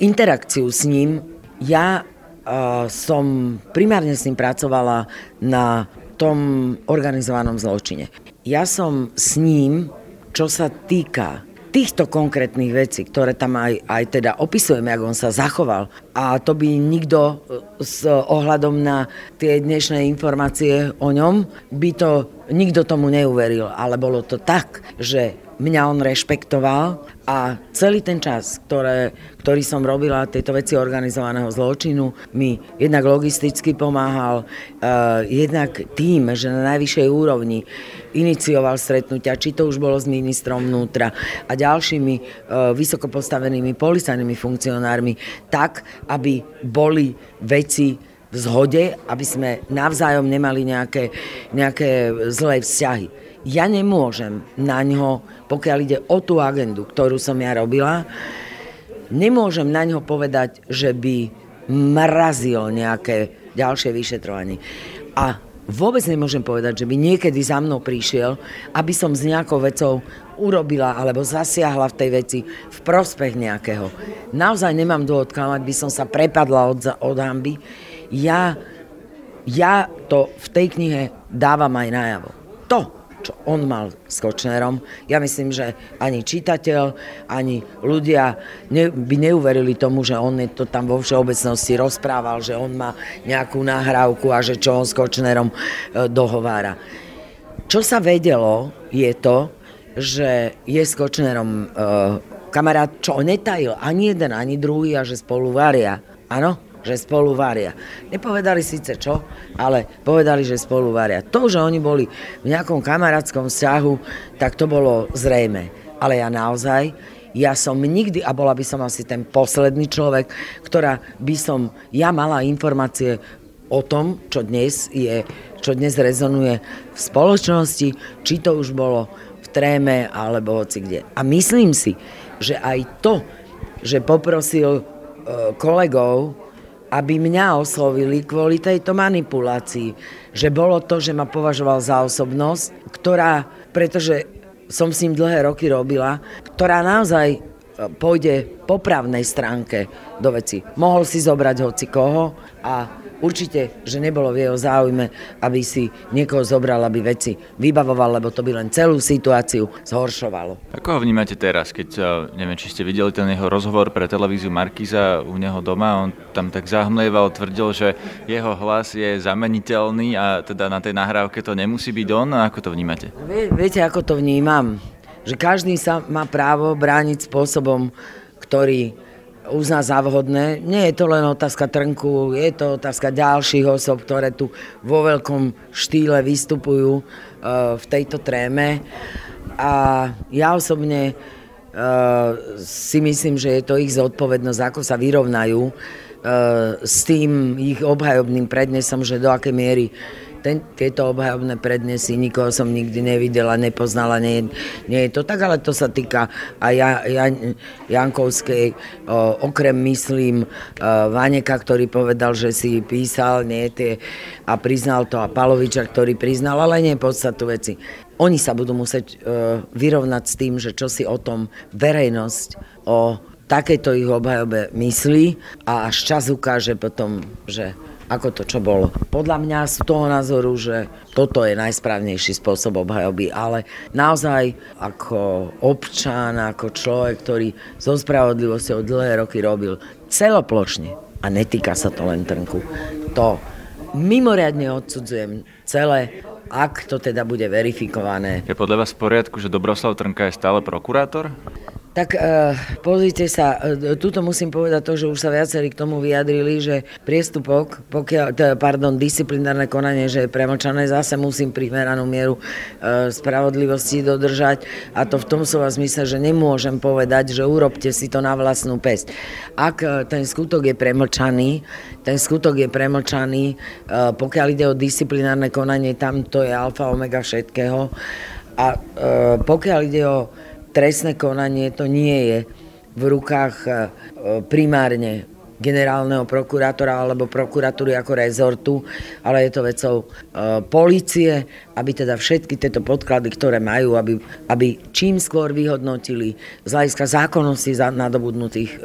interakciu 0.00 0.70
s 0.70 0.82
ním. 0.86 1.22
Ja 1.62 2.02
eh, 2.02 2.84
som 2.88 3.56
primárne 3.70 4.16
s 4.16 4.26
ním 4.26 4.34
pracovala 4.34 5.06
na 5.40 5.86
tom 6.20 6.76
organizovanom 6.84 7.56
zločine. 7.56 8.12
Ja 8.44 8.68
som 8.68 9.12
s 9.16 9.40
ním, 9.40 9.88
čo 10.36 10.48
sa 10.48 10.68
týka 10.68 11.48
týchto 11.70 12.10
konkrétnych 12.10 12.74
vecí, 12.74 13.06
ktoré 13.06 13.38
tam 13.38 13.54
aj, 13.54 13.86
aj 13.86 14.04
teda 14.10 14.30
opisujeme, 14.42 14.90
ako 14.90 15.14
on 15.14 15.16
sa 15.16 15.30
zachoval. 15.30 15.86
A 16.18 16.42
to 16.42 16.58
by 16.58 16.66
nikto 16.66 17.40
eh, 17.46 17.62
s 17.80 18.04
ohľadom 18.08 18.82
na 18.82 19.06
tie 19.38 19.62
dnešné 19.62 20.04
informácie 20.10 20.90
o 20.98 21.08
ňom, 21.14 21.46
by 21.70 21.90
to 21.94 22.10
nikto 22.50 22.82
tomu 22.82 23.08
neuveril. 23.08 23.70
Ale 23.70 23.96
bolo 23.96 24.26
to 24.26 24.42
tak, 24.42 24.82
že 24.98 25.49
mňa 25.60 25.82
on 25.92 26.00
rešpektoval 26.00 27.04
a 27.28 27.60
celý 27.76 28.00
ten 28.00 28.16
čas, 28.16 28.58
ktoré, 28.64 29.12
ktorý 29.44 29.60
som 29.60 29.84
robila 29.84 30.24
tieto 30.24 30.56
veci 30.56 30.72
organizovaného 30.74 31.52
zločinu, 31.52 32.16
mi 32.32 32.56
jednak 32.80 33.04
logisticky 33.04 33.76
pomáhal, 33.76 34.48
uh, 34.48 35.20
jednak 35.28 35.84
tým, 35.92 36.32
že 36.32 36.48
na 36.48 36.74
najvyššej 36.74 37.08
úrovni 37.12 37.68
inicioval 38.16 38.80
stretnutia, 38.80 39.36
či 39.36 39.52
to 39.52 39.68
už 39.68 39.76
bolo 39.76 40.00
s 40.00 40.08
ministrom 40.08 40.64
vnútra 40.64 41.12
a 41.44 41.52
ďalšími 41.52 42.14
uh, 42.16 42.72
vysoko 42.72 43.12
postavenými 43.12 43.76
policajnými 43.76 44.34
funkcionármi, 44.34 45.12
tak, 45.52 45.84
aby 46.08 46.40
boli 46.64 47.12
veci 47.44 48.00
v 48.30 48.36
zhode, 48.38 48.94
aby 49.10 49.24
sme 49.26 49.50
navzájom 49.68 50.24
nemali 50.24 50.62
nejaké, 50.62 51.10
nejaké 51.50 52.14
zlé 52.30 52.62
vzťahy 52.62 53.29
ja 53.44 53.64
nemôžem 53.66 54.44
na 54.60 54.84
ňo, 54.84 55.24
pokiaľ 55.48 55.78
ide 55.80 55.98
o 56.08 56.20
tú 56.20 56.40
agendu, 56.40 56.84
ktorú 56.84 57.16
som 57.16 57.36
ja 57.40 57.56
robila, 57.56 58.04
nemôžem 59.08 59.68
na 59.68 59.84
ňo 59.88 60.04
povedať, 60.04 60.64
že 60.68 60.92
by 60.92 61.32
mrazil 61.70 62.68
nejaké 62.74 63.50
ďalšie 63.54 63.90
vyšetrovanie. 63.94 64.58
A 65.14 65.38
vôbec 65.70 66.02
nemôžem 66.06 66.42
povedať, 66.42 66.82
že 66.82 66.88
by 66.88 66.94
niekedy 66.98 67.40
za 67.40 67.62
mnou 67.62 67.78
prišiel, 67.78 68.34
aby 68.74 68.92
som 68.94 69.14
s 69.14 69.26
nejakou 69.26 69.62
vecou 69.62 70.02
urobila 70.40 70.96
alebo 70.96 71.20
zasiahla 71.22 71.92
v 71.92 71.98
tej 71.98 72.10
veci 72.10 72.38
v 72.46 72.78
prospech 72.82 73.36
nejakého. 73.36 73.86
Naozaj 74.34 74.72
nemám 74.72 75.04
dôvod 75.06 75.30
klamať, 75.30 75.60
by 75.62 75.74
som 75.74 75.90
sa 75.92 76.08
prepadla 76.08 76.70
od, 76.70 76.80
od 76.98 77.16
hamby. 77.20 77.60
Ja, 78.10 78.56
ja 79.46 79.86
to 80.10 80.32
v 80.34 80.46
tej 80.50 80.66
knihe 80.74 81.02
dávam 81.30 81.70
aj 81.76 81.88
najavo. 81.92 82.30
To, 82.70 82.99
on 83.48 83.64
mal 83.64 83.92
s 84.08 84.20
Kočnerom. 84.20 84.80
Ja 85.08 85.20
myslím, 85.20 85.52
že 85.52 85.72
ani 86.00 86.24
čitateľ, 86.24 86.82
ani 87.28 87.64
ľudia 87.80 88.36
ne, 88.72 88.92
by 88.92 89.16
neuverili 89.16 89.76
tomu, 89.76 90.04
že 90.04 90.16
on 90.16 90.36
to 90.52 90.68
tam 90.68 90.88
vo 90.88 91.00
všeobecnosti 91.00 91.76
rozprával, 91.80 92.44
že 92.44 92.56
on 92.56 92.76
má 92.76 92.92
nejakú 93.24 93.60
nahrávku 93.60 94.28
a 94.32 94.44
že 94.44 94.60
čo 94.60 94.80
on 94.80 94.86
s 94.86 94.92
Kočnerom 94.92 95.48
e, 95.50 95.54
dohovára. 96.08 96.76
Čo 97.70 97.80
sa 97.86 98.02
vedelo, 98.02 98.74
je 98.90 99.10
to, 99.14 99.52
že 99.94 100.58
je 100.66 100.82
s 100.82 100.92
Kočnerom 100.98 101.50
e, 101.50 101.66
kamarát, 102.50 102.90
čo 102.98 103.22
netajil 103.22 103.78
ani 103.78 104.12
jeden, 104.12 104.34
ani 104.34 104.58
druhý 104.58 104.98
a 104.98 105.06
že 105.06 105.18
spolu 105.18 105.54
varia. 105.54 106.02
Áno? 106.30 106.69
Že 106.80 106.96
spolu 106.96 107.36
varia. 107.36 107.76
Nepovedali 108.08 108.64
síce 108.64 108.96
čo, 108.96 109.24
ale 109.56 109.84
povedali, 110.04 110.44
že 110.44 110.60
spolu 110.60 110.92
varia. 110.92 111.24
To, 111.24 111.46
že 111.46 111.60
oni 111.60 111.78
boli 111.80 112.08
v 112.44 112.46
nejakom 112.46 112.80
kamarátskom 112.80 113.48
vzťahu, 113.48 113.92
tak 114.40 114.56
to 114.56 114.64
bolo 114.64 115.08
zrejme. 115.12 115.68
Ale 116.00 116.16
ja 116.16 116.32
naozaj, 116.32 116.92
ja 117.36 117.54
som 117.54 117.78
nikdy, 117.78 118.24
a 118.24 118.34
bola 118.34 118.56
by 118.56 118.64
som 118.66 118.80
asi 118.82 119.06
ten 119.06 119.22
posledný 119.22 119.86
človek, 119.86 120.32
ktorá 120.66 120.98
by 121.20 121.36
som, 121.38 121.70
ja 121.94 122.10
mala 122.10 122.42
informácie 122.42 123.22
o 123.70 123.80
tom, 123.86 124.18
čo 124.28 124.42
dnes 124.42 124.90
je, 124.90 125.22
čo 125.62 125.78
dnes 125.78 125.94
rezonuje 125.94 126.58
v 126.90 126.98
spoločnosti, 126.98 127.88
či 128.26 128.34
to 128.42 128.58
už 128.58 128.74
bolo 128.74 129.06
v 129.40 129.46
tréme 129.54 130.10
alebo 130.10 130.58
hoci 130.58 130.82
kde. 130.82 131.06
A 131.14 131.22
myslím 131.22 131.70
si, 131.70 131.94
že 132.42 132.58
aj 132.58 132.98
to, 132.98 133.22
že 133.86 134.02
poprosil 134.02 134.82
e, 134.82 134.82
kolegov, 135.56 136.34
aby 136.90 137.22
mňa 137.22 137.56
oslovili 137.56 138.26
kvôli 138.26 138.58
tejto 138.58 138.92
manipulácii. 138.92 139.94
Že 140.34 140.48
bolo 140.50 140.82
to, 140.82 140.98
že 140.98 141.14
ma 141.14 141.24
považoval 141.24 141.78
za 141.78 142.02
osobnosť, 142.02 142.90
ktorá, 142.90 143.46
pretože 143.70 144.26
som 144.70 144.94
s 144.94 145.02
ním 145.02 145.14
dlhé 145.14 145.46
roky 145.46 145.66
robila, 145.66 146.22
ktorá 146.54 146.82
naozaj 146.82 147.28
e, 147.34 147.38
pôjde 147.98 148.46
po 148.66 148.78
právnej 148.78 149.26
stránke 149.26 149.90
do 150.22 150.30
veci. 150.30 150.62
Mohol 150.78 151.02
si 151.06 151.18
zobrať 151.18 151.56
hoci 151.66 151.86
koho 151.90 152.38
a 152.62 152.99
Určite, 153.20 153.84
že 153.84 154.00
nebolo 154.00 154.32
v 154.32 154.48
jeho 154.48 154.56
záujme, 154.56 155.12
aby 155.44 155.60
si 155.60 155.92
niekoho 156.16 156.40
zobral, 156.40 156.80
aby 156.88 157.04
veci 157.04 157.36
vybavoval, 157.36 158.16
lebo 158.16 158.32
to 158.32 158.40
by 158.40 158.56
len 158.56 158.72
celú 158.72 158.96
situáciu 158.96 159.68
zhoršovalo. 159.84 160.72
Ako 160.72 160.96
ho 160.96 160.98
vnímate 161.04 161.36
teraz, 161.36 161.76
keď, 161.76 161.88
eh, 162.00 162.04
neviem, 162.40 162.56
či 162.56 162.72
ste 162.72 162.80
videli 162.80 163.12
ten 163.12 163.28
jeho 163.28 163.52
rozhovor 163.52 163.92
pre 163.92 164.08
televíziu 164.08 164.48
Markiza 164.48 165.20
u 165.20 165.36
neho 165.36 165.60
doma, 165.60 166.08
on 166.08 166.10
tam 166.32 166.48
tak 166.48 166.64
zahmlieval, 166.64 167.28
tvrdil, 167.36 167.68
že 167.76 167.88
jeho 168.24 168.56
hlas 168.56 168.96
je 168.96 169.20
zameniteľný 169.20 170.16
a 170.16 170.40
teda 170.40 170.72
na 170.72 170.80
tej 170.80 170.96
nahrávke 170.96 171.44
to 171.44 171.52
nemusí 171.52 171.92
byť 171.92 172.08
on. 172.16 172.28
A 172.32 172.48
ako 172.48 172.64
to 172.64 172.70
vnímate? 172.72 173.12
Vie, 173.28 173.52
viete, 173.52 173.84
ako 173.84 174.00
to 174.00 174.14
vnímam? 174.16 174.80
Že 175.28 175.36
každý 175.36 175.76
sa 175.76 176.00
má 176.08 176.24
právo 176.24 176.72
brániť 176.72 177.28
spôsobom, 177.28 177.92
ktorý 178.40 178.96
uzná 179.48 179.80
za 179.80 180.00
vhodné. 180.04 180.60
Nie 180.60 180.92
je 180.92 181.00
to 181.00 181.08
len 181.08 181.24
otázka 181.24 181.66
Trnku, 181.72 182.36
je 182.36 182.52
to 182.52 182.76
otázka 182.76 183.08
ďalších 183.08 183.64
osob, 183.64 184.04
ktoré 184.04 184.36
tu 184.36 184.52
vo 184.84 185.00
veľkom 185.08 185.72
štýle 185.72 186.20
vystupujú 186.20 187.00
e, 187.00 187.02
v 187.80 187.84
tejto 187.88 188.20
tréme. 188.20 188.84
A 189.56 189.72
ja 190.28 190.52
osobne 190.52 191.12
e, 191.12 191.14
si 192.60 193.00
myslím, 193.00 193.40
že 193.40 193.60
je 193.60 193.62
to 193.64 193.80
ich 193.80 193.96
zodpovednosť, 193.96 194.60
ako 194.60 194.80
sa 194.84 195.00
vyrovnajú 195.00 195.62
e, 195.68 195.72
s 196.84 197.08
tým 197.08 197.56
ich 197.56 197.80
obhajobným 197.80 198.44
prednesom, 198.44 199.00
že 199.00 199.22
do 199.22 199.32
akej 199.32 199.56
miery 199.56 199.88
ten, 200.40 200.64
tieto 200.74 201.12
obhajobné 201.12 201.60
prednesy, 201.60 202.16
nikoho 202.16 202.48
som 202.50 202.72
nikdy 202.72 203.04
nevidela, 203.04 203.60
nepoznala, 203.60 204.18
nie, 204.18 204.48
nie 204.88 205.06
je 205.06 205.10
to 205.12 205.22
tak, 205.22 205.40
ale 205.44 205.60
to 205.60 205.70
sa 205.70 205.92
týka 205.92 206.26
aj 206.58 206.74
ja, 206.74 206.90
Jan, 207.06 207.54
Jankovskej, 207.86 208.72
o, 209.06 209.46
okrem 209.46 209.76
myslím 209.86 210.42
o, 210.42 210.46
Vaneka, 211.12 211.56
ktorý 211.60 211.86
povedal, 211.86 212.32
že 212.32 212.50
si 212.50 212.80
písal 212.80 213.44
nie, 213.44 213.68
tie, 213.70 214.00
a 214.48 214.56
priznal 214.56 215.06
to 215.06 215.20
a 215.20 215.30
Paloviča, 215.30 215.86
ktorý 215.86 216.16
priznal, 216.16 216.58
ale 216.60 216.82
nie 216.82 216.96
podstatu 216.96 217.48
veci. 217.48 217.76
Oni 218.20 218.36
sa 218.36 218.52
budú 218.52 218.72
musieť 218.72 219.06
o, 219.16 219.16
vyrovnať 219.72 220.24
s 220.26 220.34
tým, 220.34 220.54
že 220.56 220.72
čo 220.72 220.88
si 220.88 221.04
o 221.04 221.16
tom 221.20 221.52
verejnosť, 221.76 222.48
o 222.88 223.20
takéto 223.50 223.90
ich 223.90 224.06
obhajobe 224.06 224.70
myslí 224.70 225.34
a 225.66 225.90
až 225.90 225.96
čas 226.06 226.30
ukáže 226.30 226.78
potom, 226.78 227.18
že 227.50 227.74
ako 228.10 228.28
to, 228.34 228.42
čo 228.42 228.58
bolo. 228.58 228.90
Podľa 229.14 229.38
mňa 229.38 229.60
z 229.70 229.76
toho 229.86 230.10
názoru, 230.10 230.52
že 230.58 230.90
toto 231.14 231.46
je 231.46 231.54
najsprávnejší 231.54 232.34
spôsob 232.34 232.82
obhajoby, 232.82 233.30
ale 233.30 233.62
naozaj 233.94 234.58
ako 234.82 235.54
občan, 235.62 236.34
ako 236.34 236.74
človek, 236.74 237.22
ktorý 237.22 237.48
so 237.78 237.94
spravodlivosťou 237.94 238.82
dlhé 238.82 239.22
roky 239.22 239.38
robil 239.38 239.78
celoplošne 240.10 240.90
a 241.22 241.26
netýka 241.30 241.78
sa 241.78 241.94
to 241.94 242.02
len 242.02 242.26
trnku, 242.26 242.58
to 243.14 243.38
mimoriadne 243.94 244.66
odsudzujem 244.74 245.46
celé 245.62 246.26
ak 246.50 246.90
to 246.90 246.98
teda 246.98 247.22
bude 247.22 247.46
verifikované. 247.46 248.42
Je 248.42 248.58
podľa 248.58 248.82
vás 248.82 248.90
v 248.90 249.06
poriadku, 249.06 249.38
že 249.38 249.46
Dobroslav 249.46 249.94
Trnka 249.94 250.26
je 250.28 250.34
stále 250.34 250.58
prokurátor? 250.66 251.30
Tak 251.90 252.14
uh, 252.14 252.54
pozrite 252.86 253.26
sa, 253.26 253.58
uh, 253.58 253.98
tuto 253.98 254.22
musím 254.22 254.54
povedať 254.54 254.78
to, 254.86 254.94
že 254.94 255.10
už 255.10 255.18
sa 255.18 255.34
viacerí 255.34 255.74
k 255.74 255.80
tomu 255.82 255.98
vyjadrili, 255.98 256.62
že 256.62 256.86
priestupok, 257.02 257.82
pokiaľ, 257.90 258.56
pardon, 258.62 258.94
disciplinárne 258.94 259.66
konanie, 259.66 260.06
že 260.06 260.24
je 260.24 260.30
premlčané, 260.30 260.86
zase 260.86 261.18
musím 261.18 261.50
primeranú 261.50 262.06
mieru 262.06 262.38
uh, 262.38 263.10
spravodlivosti 263.10 264.06
dodržať 264.06 264.70
a 264.94 265.02
to 265.02 265.18
v 265.18 265.26
tom 265.26 265.42
slova 265.42 265.66
zmysle, 265.66 266.06
že 266.06 266.22
nemôžem 266.22 266.78
povedať, 266.78 267.34
že 267.34 267.42
urobte 267.42 267.90
si 267.90 268.06
to 268.06 268.22
na 268.22 268.38
vlastnú 268.38 268.78
pesť. 268.78 269.10
Ak 269.58 269.82
ten 270.06 270.22
skutok 270.22 270.70
je 270.70 270.78
premlčaný, 270.78 271.66
ten 272.06 272.16
skutok 272.22 272.54
je 272.54 272.68
premlčaný, 272.70 273.58
pokiaľ 273.90 274.46
ide 274.54 274.66
o 274.70 274.78
disciplinárne 274.78 275.50
konanie, 275.50 275.98
tam 275.98 276.22
to 276.22 276.46
je 276.46 276.54
alfa 276.54 276.86
omega 276.86 277.18
všetkého 277.18 277.90
a 278.56 278.66
pokiaľ 279.42 279.80
ide 279.84 280.02
o 280.06 280.30
trestné 280.70 281.18
konanie 281.18 281.70
to 281.74 281.86
nie 281.86 282.18
je 282.30 282.38
v 282.96 283.02
rukách 283.06 283.54
e, 283.64 283.70
primárne 284.50 285.30
generálneho 285.60 286.24
prokurátora 286.24 287.04
alebo 287.04 287.28
prokuratúry 287.28 287.92
ako 287.92 288.12
rezortu, 288.16 288.74
ale 289.20 289.46
je 289.46 289.50
to 289.52 289.60
vecou 289.60 289.96
e, 290.00 290.04
policie, 290.64 291.44
aby 291.76 291.90
teda 291.92 292.16
všetky 292.16 292.56
tieto 292.56 292.80
podklady, 292.80 293.28
ktoré 293.28 293.60
majú, 293.60 294.00
aby, 294.00 294.16
aby 294.48 294.80
čím 294.96 295.20
skôr 295.20 295.52
vyhodnotili 295.52 296.32
z 296.64 296.70
hľadiska 296.72 297.04
zákonnosti 297.04 297.76
nadobudnutých 297.76 298.70
e, 298.72 298.78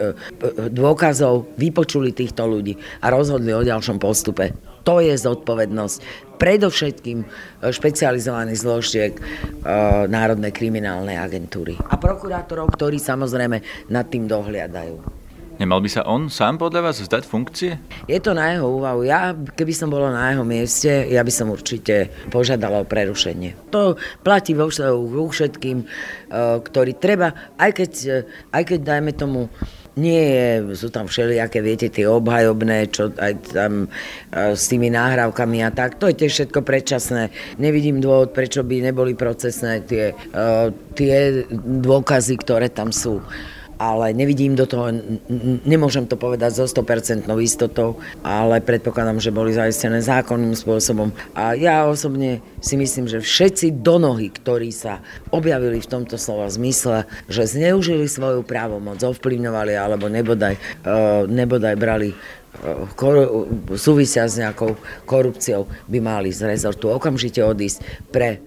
dôkazov, 0.68 1.56
vypočuli 1.56 2.12
týchto 2.12 2.44
ľudí 2.44 2.76
a 3.00 3.08
rozhodli 3.08 3.56
o 3.56 3.64
ďalšom 3.64 3.96
postupe. 3.96 4.52
To 4.86 5.02
je 5.02 5.18
zodpovednosť 5.18 6.25
predovšetkým 6.36 7.20
e, 7.24 7.26
špecializovaných 7.72 8.60
zložiek 8.60 9.14
e, 9.16 9.22
Národnej 10.08 10.52
kriminálnej 10.52 11.18
agentúry 11.18 11.80
a 11.80 11.96
prokurátorov, 11.96 12.76
ktorí 12.76 13.00
samozrejme 13.00 13.90
nad 13.90 14.06
tým 14.12 14.28
dohliadajú. 14.28 15.26
Nemal 15.56 15.80
by 15.80 15.88
sa 15.88 16.04
on 16.04 16.28
sám 16.28 16.60
podľa 16.60 16.92
vás 16.92 17.00
vzdať 17.00 17.24
funkcie? 17.24 17.80
Je 18.12 18.20
to 18.20 18.36
na 18.36 18.52
jeho 18.52 18.76
úvahu. 18.76 19.08
Ja, 19.08 19.32
keby 19.32 19.72
som 19.72 19.88
bola 19.88 20.12
na 20.12 20.36
jeho 20.36 20.44
mieste, 20.44 20.92
ja 21.08 21.24
by 21.24 21.32
som 21.32 21.48
určite 21.48 22.12
požiadala 22.28 22.84
o 22.84 22.90
prerušenie. 22.90 23.72
To 23.72 23.96
platí 24.20 24.52
vo 24.52 24.68
všetkým, 25.32 25.78
e, 25.80 25.86
ktorí 26.60 27.00
treba, 27.00 27.56
aj 27.56 27.72
keď, 27.72 27.92
aj 28.52 28.64
keď 28.68 28.80
dajme 28.84 29.12
tomu, 29.16 29.48
nie 29.96 30.60
sú 30.76 30.92
tam 30.92 31.08
všelijaké, 31.08 31.64
viete, 31.64 31.88
tie 31.88 32.08
obhajobné, 32.08 32.92
čo 32.92 33.16
aj 33.16 33.34
tam 33.56 33.88
e, 33.88 33.90
s 34.52 34.68
tými 34.68 34.92
náhrávkami 34.92 35.64
a 35.64 35.72
tak, 35.72 35.96
to 35.96 36.12
je 36.12 36.20
tiež 36.20 36.32
všetko 36.32 36.60
predčasné. 36.68 37.32
Nevidím 37.56 38.04
dôvod, 38.04 38.36
prečo 38.36 38.62
by 38.62 38.92
neboli 38.92 39.16
procesné 39.16 39.80
tie, 39.88 40.12
e, 40.12 40.52
tie 41.00 41.48
dôkazy, 41.64 42.36
ktoré 42.44 42.68
tam 42.68 42.92
sú 42.92 43.24
ale 43.76 44.16
nevidím 44.16 44.56
do 44.56 44.64
toho, 44.64 44.92
nemôžem 45.68 46.08
to 46.08 46.16
povedať 46.16 46.64
so 46.64 46.66
100% 46.68 47.28
istotou, 47.44 48.00
ale 48.24 48.64
predpokladám, 48.64 49.20
že 49.20 49.36
boli 49.36 49.52
zaistené 49.52 50.00
zákonným 50.00 50.56
spôsobom. 50.56 51.12
A 51.36 51.54
ja 51.60 51.84
osobne 51.88 52.40
si 52.64 52.80
myslím, 52.80 53.12
že 53.12 53.20
všetci 53.20 53.84
do 53.84 54.00
nohy, 54.00 54.32
ktorí 54.32 54.72
sa 54.72 55.04
objavili 55.30 55.84
v 55.84 55.92
tomto 55.92 56.16
slova 56.16 56.48
zmysle, 56.48 57.04
že 57.28 57.44
zneužili 57.46 58.08
svoju 58.08 58.48
právomoc, 58.48 59.04
ovplyvňovali 59.04 59.74
alebo 59.76 60.08
nebodaj, 60.08 60.56
e, 60.56 60.60
nebodaj 61.28 61.76
brali 61.76 62.10
e, 62.12 62.16
kor- 62.96 63.48
súvisia 63.76 64.24
s 64.26 64.40
nejakou 64.40 64.80
korupciou, 65.04 65.68
by 65.92 66.00
mali 66.00 66.32
z 66.32 66.48
rezortu 66.48 66.88
okamžite 66.88 67.44
odísť 67.44 68.10
pre, 68.10 68.40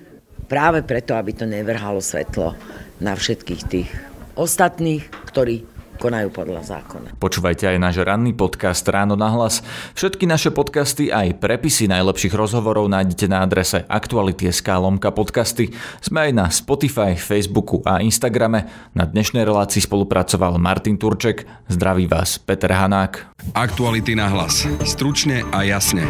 práve 0.49 0.81
preto, 0.81 1.13
aby 1.13 1.37
to 1.37 1.45
nevrhalo 1.45 2.01
svetlo 2.01 2.57
na 2.99 3.13
všetkých 3.15 3.63
tých 3.69 4.08
ostatných, 4.39 5.11
ktorí 5.27 5.67
konajú 5.99 6.31
podľa 6.31 6.63
zákona. 6.63 7.19
Počúvajte 7.19 7.75
aj 7.75 7.79
náš 7.83 7.97
ranný 8.07 8.31
podcast 8.33 8.87
Ráno 8.87 9.19
na 9.19 9.29
hlas. 9.35 9.61
Všetky 9.99 10.31
naše 10.31 10.55
podcasty 10.55 11.11
aj 11.11 11.43
prepisy 11.43 11.91
najlepších 11.91 12.33
rozhovorov 12.33 12.87
nájdete 12.87 13.27
na 13.27 13.43
adrese 13.43 13.83
Aktuality.sk 13.91 14.71
lomka 14.79 15.11
podcasty. 15.11 15.75
Sme 15.99 16.31
aj 16.31 16.33
na 16.33 16.47
Spotify, 16.55 17.19
Facebooku 17.19 17.83
a 17.83 17.99
Instagrame. 17.99 18.71
Na 18.95 19.05
dnešnej 19.05 19.43
relácii 19.43 19.83
spolupracoval 19.83 20.57
Martin 20.63 20.97
Turček. 20.97 21.45
Zdraví 21.67 22.07
vás 22.07 22.39
Peter 22.39 22.71
Hanák. 22.71 23.43
Aktuality 23.59 24.15
na 24.15 24.31
hlas. 24.31 24.65
Stručne 24.87 25.43
a 25.51 25.67
jasne. 25.67 26.07